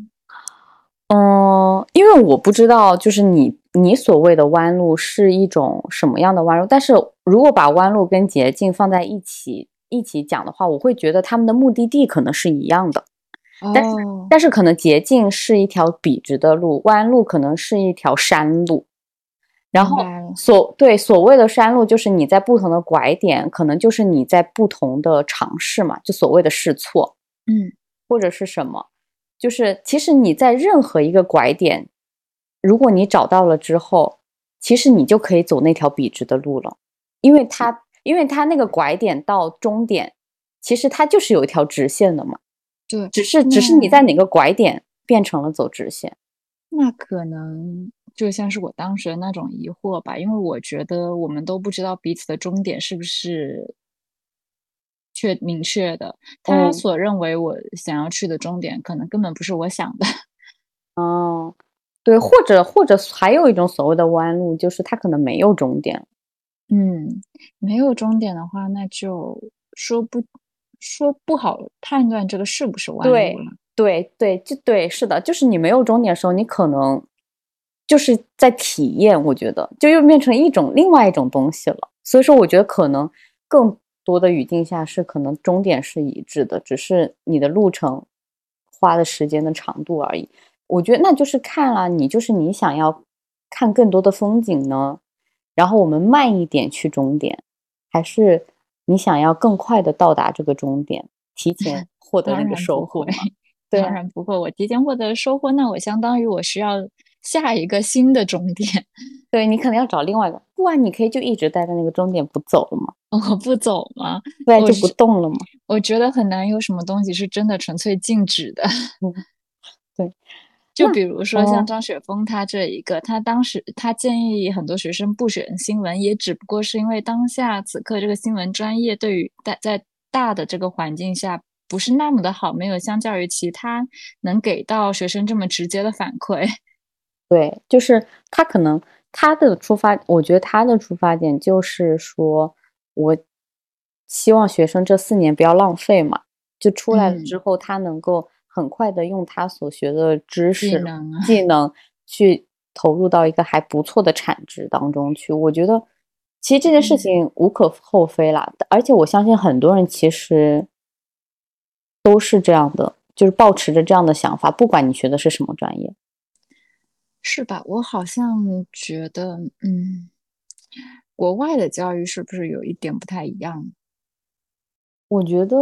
[1.08, 13.04] 嗯，因为我不知道，就是你你所谓的弯路是一种什么样的弯路，但是如果把弯路跟捷径放在一起一起讲的话，我会觉得他们的目的地可能是一样的，
[13.74, 18.88] 但是哦，但是可能捷径是一条笔直的路，弯路可能是一条山路。
[19.76, 19.98] 然后
[20.36, 27.18] 所对所谓的山路，就是你在不同的拐点，可能就是你在不同的尝试嘛，就所谓的试错。
[27.46, 27.72] 嗯
[28.08, 28.88] 或者是什么，
[29.38, 31.90] 就是其实你在任何一个拐点，
[32.62, 34.20] 如果你找到了之后，
[34.60, 36.78] 其实你就可以走那条笔直的路了，
[37.22, 40.14] 因为它因为它那个拐点到终点，
[40.62, 42.38] 其实它就是有一条直线的嘛，
[42.88, 46.16] 对，只是只是你在哪个拐点变成了走直线。
[46.70, 53.76] 那可能就像是我当时的那种疑惑吧，因为我觉得我们都不知道彼此的终点是不是
[55.14, 56.18] 确明确的。
[56.44, 60.06] 他嗯所认为我想要去的终点，可能根本不是我想的。
[60.96, 61.54] 哦，
[62.04, 66.08] 对，或者或者还有一种所谓的弯路，就是他可能没有终点。
[66.70, 67.22] 嗯，
[67.60, 69.40] 没有终点的话，那就
[69.74, 70.24] 说不
[70.80, 73.52] 说不好判断这个是不是弯路了。
[73.76, 77.06] 对对，就对，是的，就是你没有终点的时候，你可能
[77.88, 81.90] 就是在体验，我觉得就又变成一种另外一种东西了。
[82.04, 83.10] 所以说，我觉得可能
[83.48, 88.06] 更多的语境下是可能终点是一致的，只是你的路程
[88.80, 90.30] 花的时间的长度而已。
[90.68, 93.04] 我觉得那就是看了你，就是你想要
[93.50, 95.00] 看更多的风景呢，
[95.54, 97.44] 然后我们慢一点去终点，
[97.92, 98.46] 还是
[98.86, 103.06] 你想要更快的到达这个终点，提前 获得那个收获？
[103.70, 106.88] 对当啊然不会，我提前获得收获，那我相当于我需要
[107.26, 108.86] 下一个新的终点，
[109.30, 112.94] 对你可能要找另外一个，不然你可以就一直待在那个终点不走了嘛，
[113.30, 114.22] 我不走吗？
[114.46, 115.36] 不然就不动了嘛。
[115.66, 118.64] 我觉得很难有什么东西是真的纯粹静止的。
[119.98, 120.14] 对，
[120.74, 133.88] 就比如说像哦张雪峰他这一个，他当时他建议很多学生不选新闻，也只不过是因为当下此刻这个新闻专业对于在在大的这个环境下不是那么的好，没有相较于其他
[134.22, 136.48] 能给到学生这么直接的反馈。
[137.28, 142.56] 对，就是他可能他的出发，我觉得他的出发点就是说，
[142.94, 143.18] 我
[144.08, 146.22] 希望学生这四年不要浪费嘛，
[146.60, 150.84] 就出来了之嗯后，他能够很快的用他所学的知识、
[151.26, 151.74] 技能
[152.06, 155.34] 去投入到一个还不错的产值当中去。
[155.34, 155.82] 我觉得
[156.42, 160.68] 其实这件事嗯情无可厚非啦，而且我相信很多人其实
[162.04, 165.96] 都是这样的，就是抱持着这样的想法，不管你学的是什么专业。
[167.28, 167.64] 是吧？
[167.66, 170.12] 我好像觉得，嗯，
[171.16, 173.72] 国外的教育是不是有一点不太一样？
[175.08, 175.58] 我觉得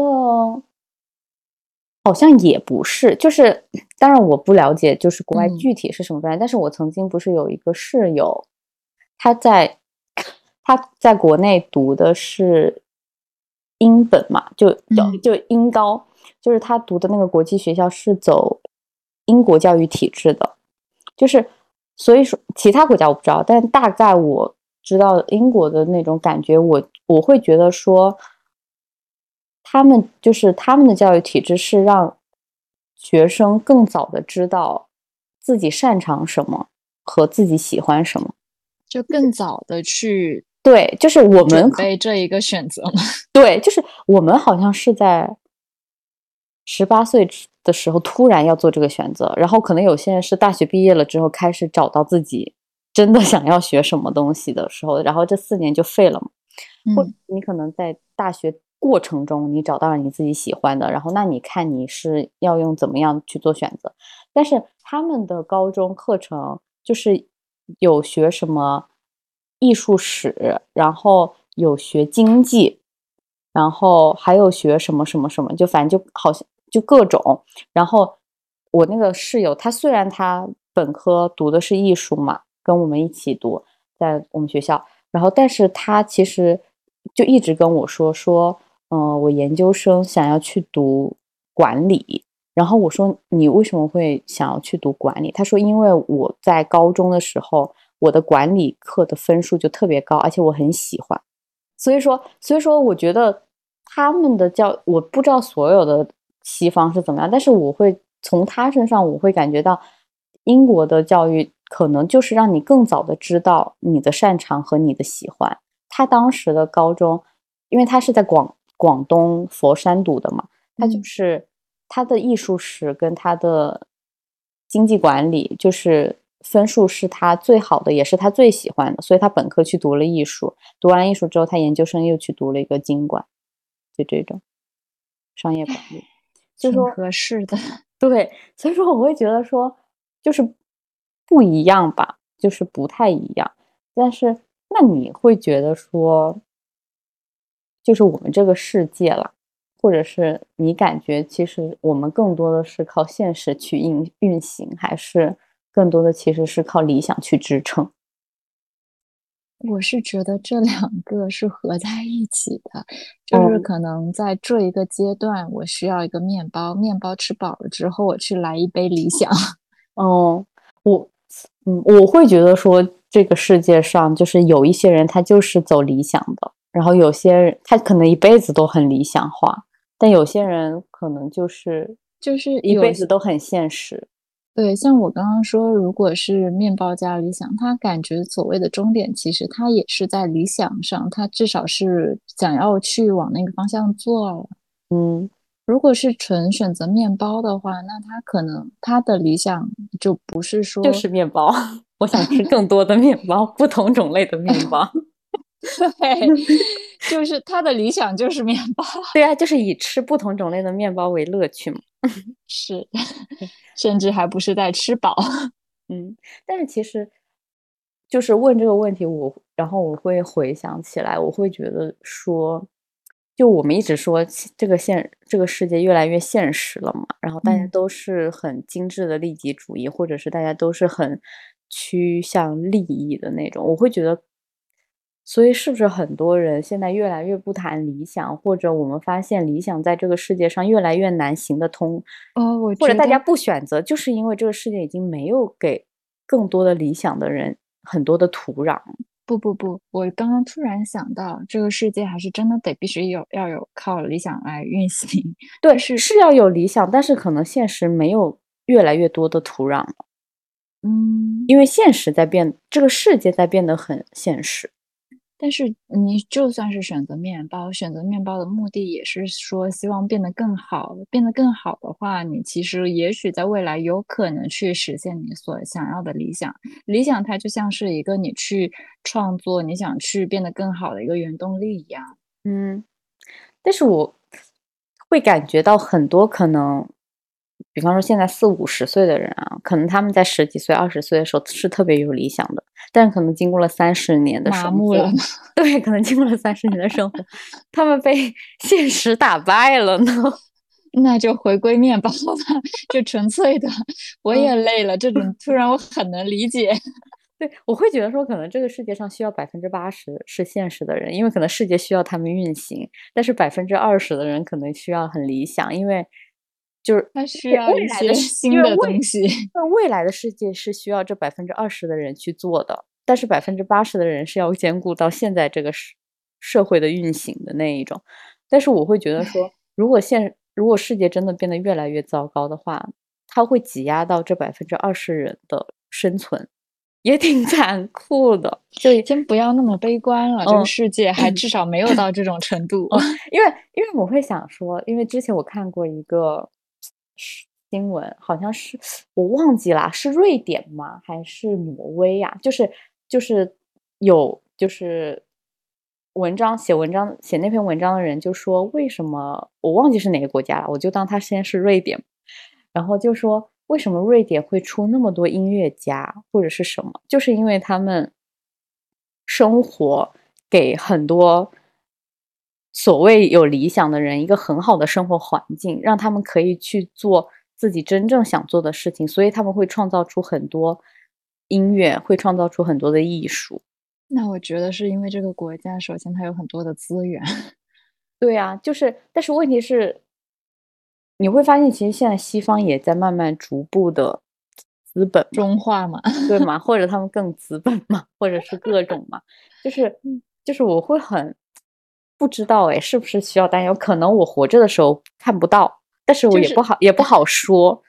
[2.04, 3.64] 好像也不是，就是
[3.98, 8.46] 当然我不了解，就是国外嗯具体是什么专业，但是我曾经不是有一个室友，
[9.18, 9.80] 他在
[10.64, 12.84] 他在国内读的是
[13.78, 16.08] 英本嘛，就就嗯就英高，
[16.42, 18.60] 就是他读的那个国际学校是走
[19.26, 20.58] 英国教育体制的，
[21.16, 21.48] 就是
[21.96, 28.18] 所以说其他国家我不知道，但大概我知道英国的那种感觉，我我会觉得说，
[29.62, 32.18] 他们就是他们的教育体制是让
[32.96, 34.90] 学生更早的知道
[35.40, 36.68] 自己擅长什么
[37.04, 38.34] 和自己喜欢什么。
[38.90, 43.02] 就更早的去对，就是我们准可备这一个选择嘛。
[43.34, 45.36] 对，就是我们好像是在
[46.66, 52.54] 十八岁之的时候突然要做这个选择，然后可能有些人是大学毕业了之后开始找到自己
[52.94, 56.30] 真的想要学什么东西的时候，然后这四年就废了嘛。
[56.96, 63.94] 或者你可能在大学过程中你找到了你自己喜欢的，然后那你看你是要用怎么样去做选择。
[64.34, 67.28] 但是他们的高中课程就是
[67.80, 68.88] 有学什么
[69.60, 72.82] 艺术史，然后有学经济，
[73.54, 77.44] 然后还有学什么什么什么，就反正就好像就各种。
[77.72, 78.16] 然后
[78.72, 83.64] 我那个室友，他虽然他本科读的是艺术嘛，跟我们一起读，
[84.00, 86.60] 在我们学校，然后但是他其实
[87.14, 88.60] 就一直跟我说说，
[88.90, 91.16] 嗯、我研究生想要去读
[91.54, 92.26] 管理。
[92.56, 95.32] 然后我说你为什么会想要去读管理？
[95.32, 101.22] 他说因为我在高中的时候，我的管理课的分数就特别高，而且我很喜欢。
[101.78, 103.44] 所以说，所以说，我觉得
[103.86, 106.08] 他们的教，我不知道所有的
[106.44, 109.82] 西方是怎么样，但是我会从他身上，我会感觉到
[110.44, 115.58] 英国的教育可能就是让你更早的知道你的擅长和你的喜欢。
[115.90, 117.24] 他当时的高中，
[117.70, 121.48] 因为他是在广广东佛山读的嘛，他就嗯是
[121.88, 123.88] 他的艺术史跟他的
[124.68, 133.26] 经济管理，就是分数是他最好的，也是他最喜欢的，所以他本科去读了艺术，读完艺术之后，他研究生又去读了一个经管，
[133.96, 134.42] 就这种
[135.36, 136.04] 商业管理。
[136.58, 137.58] 就挺说合适的。
[138.00, 139.78] 对，所以说我会觉得说，
[140.22, 140.54] 就是
[141.28, 143.52] 不一样吧，就是不太一样。
[143.94, 146.42] 但是那你会觉得说，
[147.84, 149.34] 就是我们这个世界了，
[149.82, 155.38] 或者是你感觉其实我们更多的是靠现实去运运行，还是
[155.72, 157.92] 更多的其实是靠理想去支撑？
[159.70, 162.86] 我是觉得这两个是合在一起的，
[163.26, 169.32] 就是嗯可能在这一个阶段，我需要一个面包，面包吃饱了之后，我去来一杯理想。
[169.96, 170.46] 哦，
[170.84, 171.10] 我
[171.66, 179.64] 嗯，我会觉得说，这个世界上就是有一些人他就是走理想的，然后有些人他可能一辈子都很理想化，
[179.98, 184.08] 但有些人可能就是就是一辈子都很现实。
[184.56, 194.48] 对，像我刚刚说，如果是面包加理想，他感觉所谓的终点，其实他也是在理想上，他至少是想要去往那个方向做了。
[194.92, 195.28] 嗯，
[195.66, 199.68] 如果是纯选择面包的话，那他可能他的理想
[200.00, 201.52] 就不是说就是面包，
[201.98, 204.88] 我想吃更多的面包，不同种类的面包。
[206.00, 206.28] 对，
[207.10, 208.84] 就是他的理想就是面包，
[209.16, 211.80] 对啊，就是以吃不同种类的面包为乐趣嘛。
[212.48, 212.88] 是，
[213.78, 215.16] 甚至还不是在吃饱。
[215.90, 217.10] 嗯，但是其实
[218.10, 222.68] 就是问这个问题，我然后我会回想起来，我会觉得说，
[223.36, 224.26] 就我们一直说
[224.58, 231.20] 这个现这个世界越来越现实了嘛，然后大家嗯都是很精致的利己主义，或者是大家都是很
[231.70, 234.22] 趋向利益的那种，我会觉得。
[235.26, 242.04] 所以，是不是很多人现在越来越不谈理想，或者我们发现理想在这个世界上越来越难行得通，
[242.36, 245.86] 哦，我或者大家不选择，就是因为这个世界已经没有给
[246.28, 248.82] 更多的理想的人很多的土壤。
[249.26, 255.34] 不不不，我刚刚突然想到，这个世界还是真的得必须有要有靠理想来运行。
[255.62, 259.96] 对，是是要有理想，但是可能现实没有越来越多的土壤了，
[260.82, 264.70] 嗯，因为现实在变，这个世界在变得很现实。
[265.44, 270.96] 但是你就算是选择面包，选择面包的目的也是说希望变得更好。
[271.10, 276.56] 变得更好的话，你其实也许在未来有可能去实现你所想要的理想。
[276.86, 278.72] 理想它就像是一个你去
[279.04, 282.18] 创作、你想去变得更好的一个原动力一样。
[282.46, 282.86] 嗯，
[283.62, 284.16] 但是我
[285.10, 286.88] 会感觉到很多可能，
[287.74, 295.12] 比方说现在四五十岁的人啊，可能他们在十几岁、二十岁的时候是特别有理想的，但是可能经过了三十年的麻生活木了
[295.56, 297.20] 对，可能经过了三十年的生活，
[297.72, 300.14] 他们被 现实打败了呢。
[301.02, 302.62] 那就回归面包吧，
[302.94, 303.68] 就纯粹的，
[304.22, 304.96] 我也累了。
[304.96, 306.72] 这种突然我很能理解。
[307.40, 316.06] 对，我会觉得说，可能这个世界上需要百分之八十是现实的人，因为可能世界需要他们运行，但是百分之二十的人可能需要很理想，因为
[316.84, 319.26] 就是它需要一些未来的新的东西。
[319.54, 325.94] 那未来的世界是需要这百分之二十的人去做的，但是百分之八十的人是要兼顾到现在这个社
[326.40, 328.02] 社会的运行的那一种。
[328.50, 332.90] 但是我会觉得说，如果现如果世界真的变得越来越糟糕的话，
[333.28, 336.48] 它会挤压到这百分之二十人的生存，
[337.02, 338.60] 也挺残酷的。
[338.70, 342.88] 就先不要那么悲观了，这嗯个世界还至少没有到这种程度。
[343.32, 346.63] 因为因为我会想说，因为之前我看过一个是
[347.16, 348.80] 新闻，好像是
[349.14, 351.02] 我忘记啦，是瑞典吗？
[351.04, 352.72] 还是挪威呀、就是
[353.08, 353.56] 就是
[354.00, 355.24] 有就是
[356.14, 362.04] 文章写文章写那篇文章的人就说，为什么我忘记是哪个国家了，我就当他先是瑞典，
[362.72, 368.12] 然后就说为什么瑞典会出那么多音乐家或者是什么，就是因为他们
[369.26, 370.14] 生活
[370.50, 371.52] 给很多
[372.74, 380.82] 所谓有理想的人一个很好的生活环境，让他们可以去做自己真正想做的事情，所以他们会创造出很多
[381.48, 383.62] 音乐，会创造出很多的艺术。
[384.08, 387.22] 那我觉得是因为这个国家，首先它有很多的资源，
[388.20, 390.02] 对啊，就是，但是问题是，
[391.18, 394.22] 你会发现，其实现在西方也在慢慢逐步的
[394.84, 396.02] 资本中化嘛。
[396.28, 396.58] 对吗？
[396.60, 399.22] 或者他们更资本嘛，或者是各种嘛，
[399.64, 400.00] 就是
[400.44, 401.36] 就是我会很
[402.24, 403.74] 不知道哎，是不是需要担忧？
[403.74, 407.84] 可能我活着的时候看不到，但是我也不好、也不好说。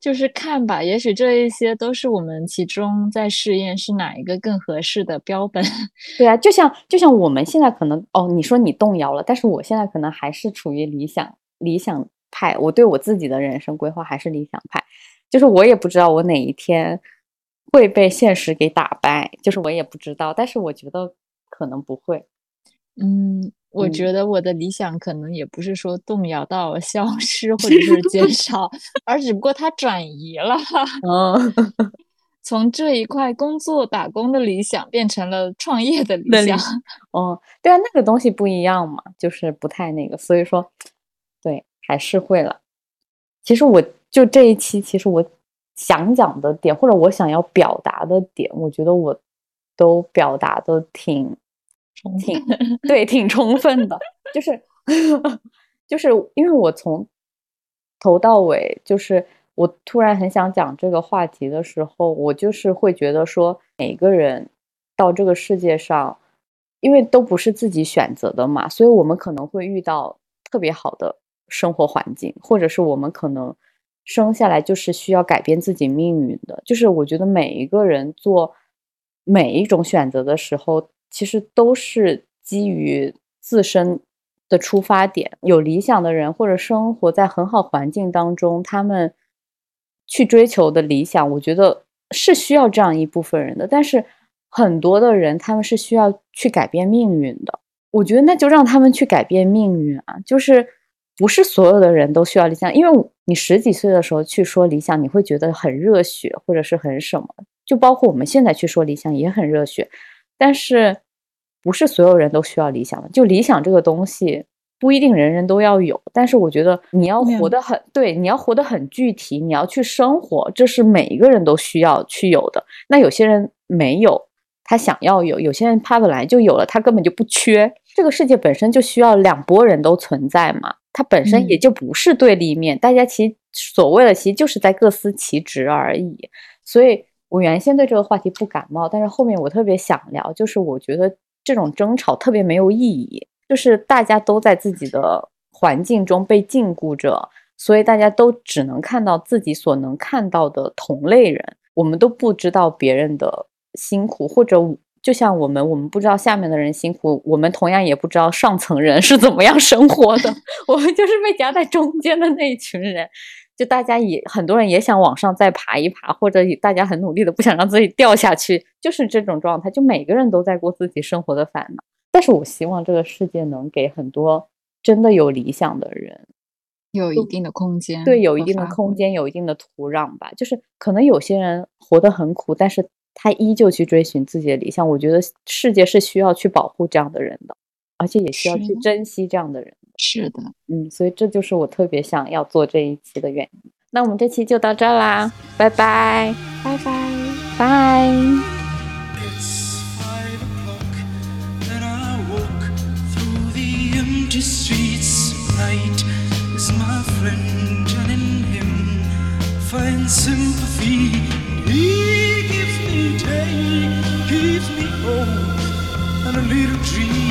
[0.00, 5.62] 就是看吧，也许这一些都是我们其中在试验是哪一个更合适的标本。
[6.16, 14.82] 对啊，就像就像我们现在可能哦，你说你动摇了，但是我现在可能还是处于理想理想派，我对我自己的人生规划还是理想派，
[15.28, 16.98] 就是我也不知道我哪一天
[17.72, 21.14] 会被现实给打败，就是我也不知道，但是我觉得
[21.50, 22.24] 可能不会。
[22.98, 28.70] 嗯，我嗯觉得我的理想可能也不是说动摇到消 失或者是减少，
[29.04, 30.56] 而只不过它转移了，
[31.06, 31.54] 嗯，
[32.42, 36.58] 从这一块工作打工的理想变成了创业的理的理想。
[37.10, 40.70] 哦，对啊，那个东西不一样嘛，就是不太那个，所以说，
[41.42, 42.60] 对，还是会了。
[43.42, 45.24] 其实我就这一期，其实我
[45.76, 49.20] 想讲的点，或者我想要表达的点，我觉得我
[49.76, 51.36] 都表达的挺
[52.18, 52.40] 挺
[52.82, 53.98] 对，挺充分的，
[54.32, 54.60] 就是
[55.86, 57.06] 就是因为我从
[58.00, 64.48] 头到尾，就是我突然很想讲这个话题的时候，我就是会觉得说，每个人
[64.96, 66.18] 到这个世界上，
[66.80, 70.18] 因为都不是自己选择的嘛，所以我们可能会遇到
[70.50, 71.16] 特别好的
[71.48, 73.54] 生活环境，或者是我们可能
[74.04, 76.62] 生下来就是需要改变自己命运的。
[76.64, 78.52] 就是我觉得每一个人做
[79.24, 84.00] 每一种选择的时候，其实都是基于自身
[84.48, 85.38] 的出发点。
[85.42, 89.14] 有理想的人，或者生活在很好环境当中，他们
[90.06, 93.66] 去追求的理想，我觉得是需要这样一部分人的。
[93.66, 94.04] 但是
[94.48, 97.60] 很多的人，他们是需要去改变命运的。
[97.90, 100.66] 我觉得那就让他们去改变命运啊，就是
[101.16, 107.26] 不是所有的人都需要理想，因为你十几岁的时候去说理想，你会觉得很热血，或者是很什么，
[107.64, 109.88] 就包括我们现在去说理想也很热血，
[110.38, 110.96] 但是
[111.62, 113.08] 不是所有人都需要理想的。
[113.08, 114.44] 就理想这个东西，
[114.78, 122.64] 不一定人人都要有，但是我觉得你要活得很对，你要活得很具体，你要去生活，这是每一个人都需要去有的。
[122.88, 124.20] 那有些人没有，
[124.64, 127.72] 他想要有；有些人他本来就有了，他根本就不缺。
[127.94, 136.28] 这个世界本身就需要两拨人都存在嘛，它本身也嗯就不是对立面，大家其实所谓的其实就是在各司其职而已。
[136.62, 137.02] 所以
[137.36, 141.14] 我原先对这个话题不感冒，但是后面我特别想聊，就是我觉得
[141.44, 147.28] 这种争吵特别没有意义，就是大家都在自己的环境中被禁锢着，
[147.58, 154.56] 所以大家都只能看到自己所能看到的同类人，我们都不知道别人的辛苦，或者
[155.02, 160.34] 就像我们，我们不知道下面的人辛苦，我们同样也不知道上层人是怎么样生活的，
[160.68, 163.06] 我们就是被夹在中间的那一群人。
[163.56, 169.70] 就大家也很多人也想往上再爬一爬，或者大家很努力的不想让自己掉下去，就是这种状态。
[169.70, 171.82] 就每个人都在过自己生活的烦恼，
[172.12, 174.48] 但是我希望这个世界能给很多
[174.82, 176.26] 真的有理想的人，
[176.92, 178.94] 有一定的空间，对，有一定的空。
[178.94, 180.30] 间，有一定的土壤吧。
[180.36, 184.86] 就是可能有些人活得很苦，但是他依旧去追寻自己的理想。
[184.88, 187.56] 我觉得世界是需要去保护这样的人的，
[187.96, 189.74] 而且也需要去珍惜这样的人。
[189.96, 193.70] 是的，嗯，所以这就是我特别想要做这一期的原因。
[193.90, 197.10] 那我们这期就到这啦，拜拜，拜拜，
[197.58, 198.12] 拜。
[204.38, 206.04] Streets night
[206.56, 207.88] is my friend,
[210.28, 211.08] him find.
[211.66, 213.16] He gives me
[214.28, 214.68] me
[216.26, 217.25] and a little dream.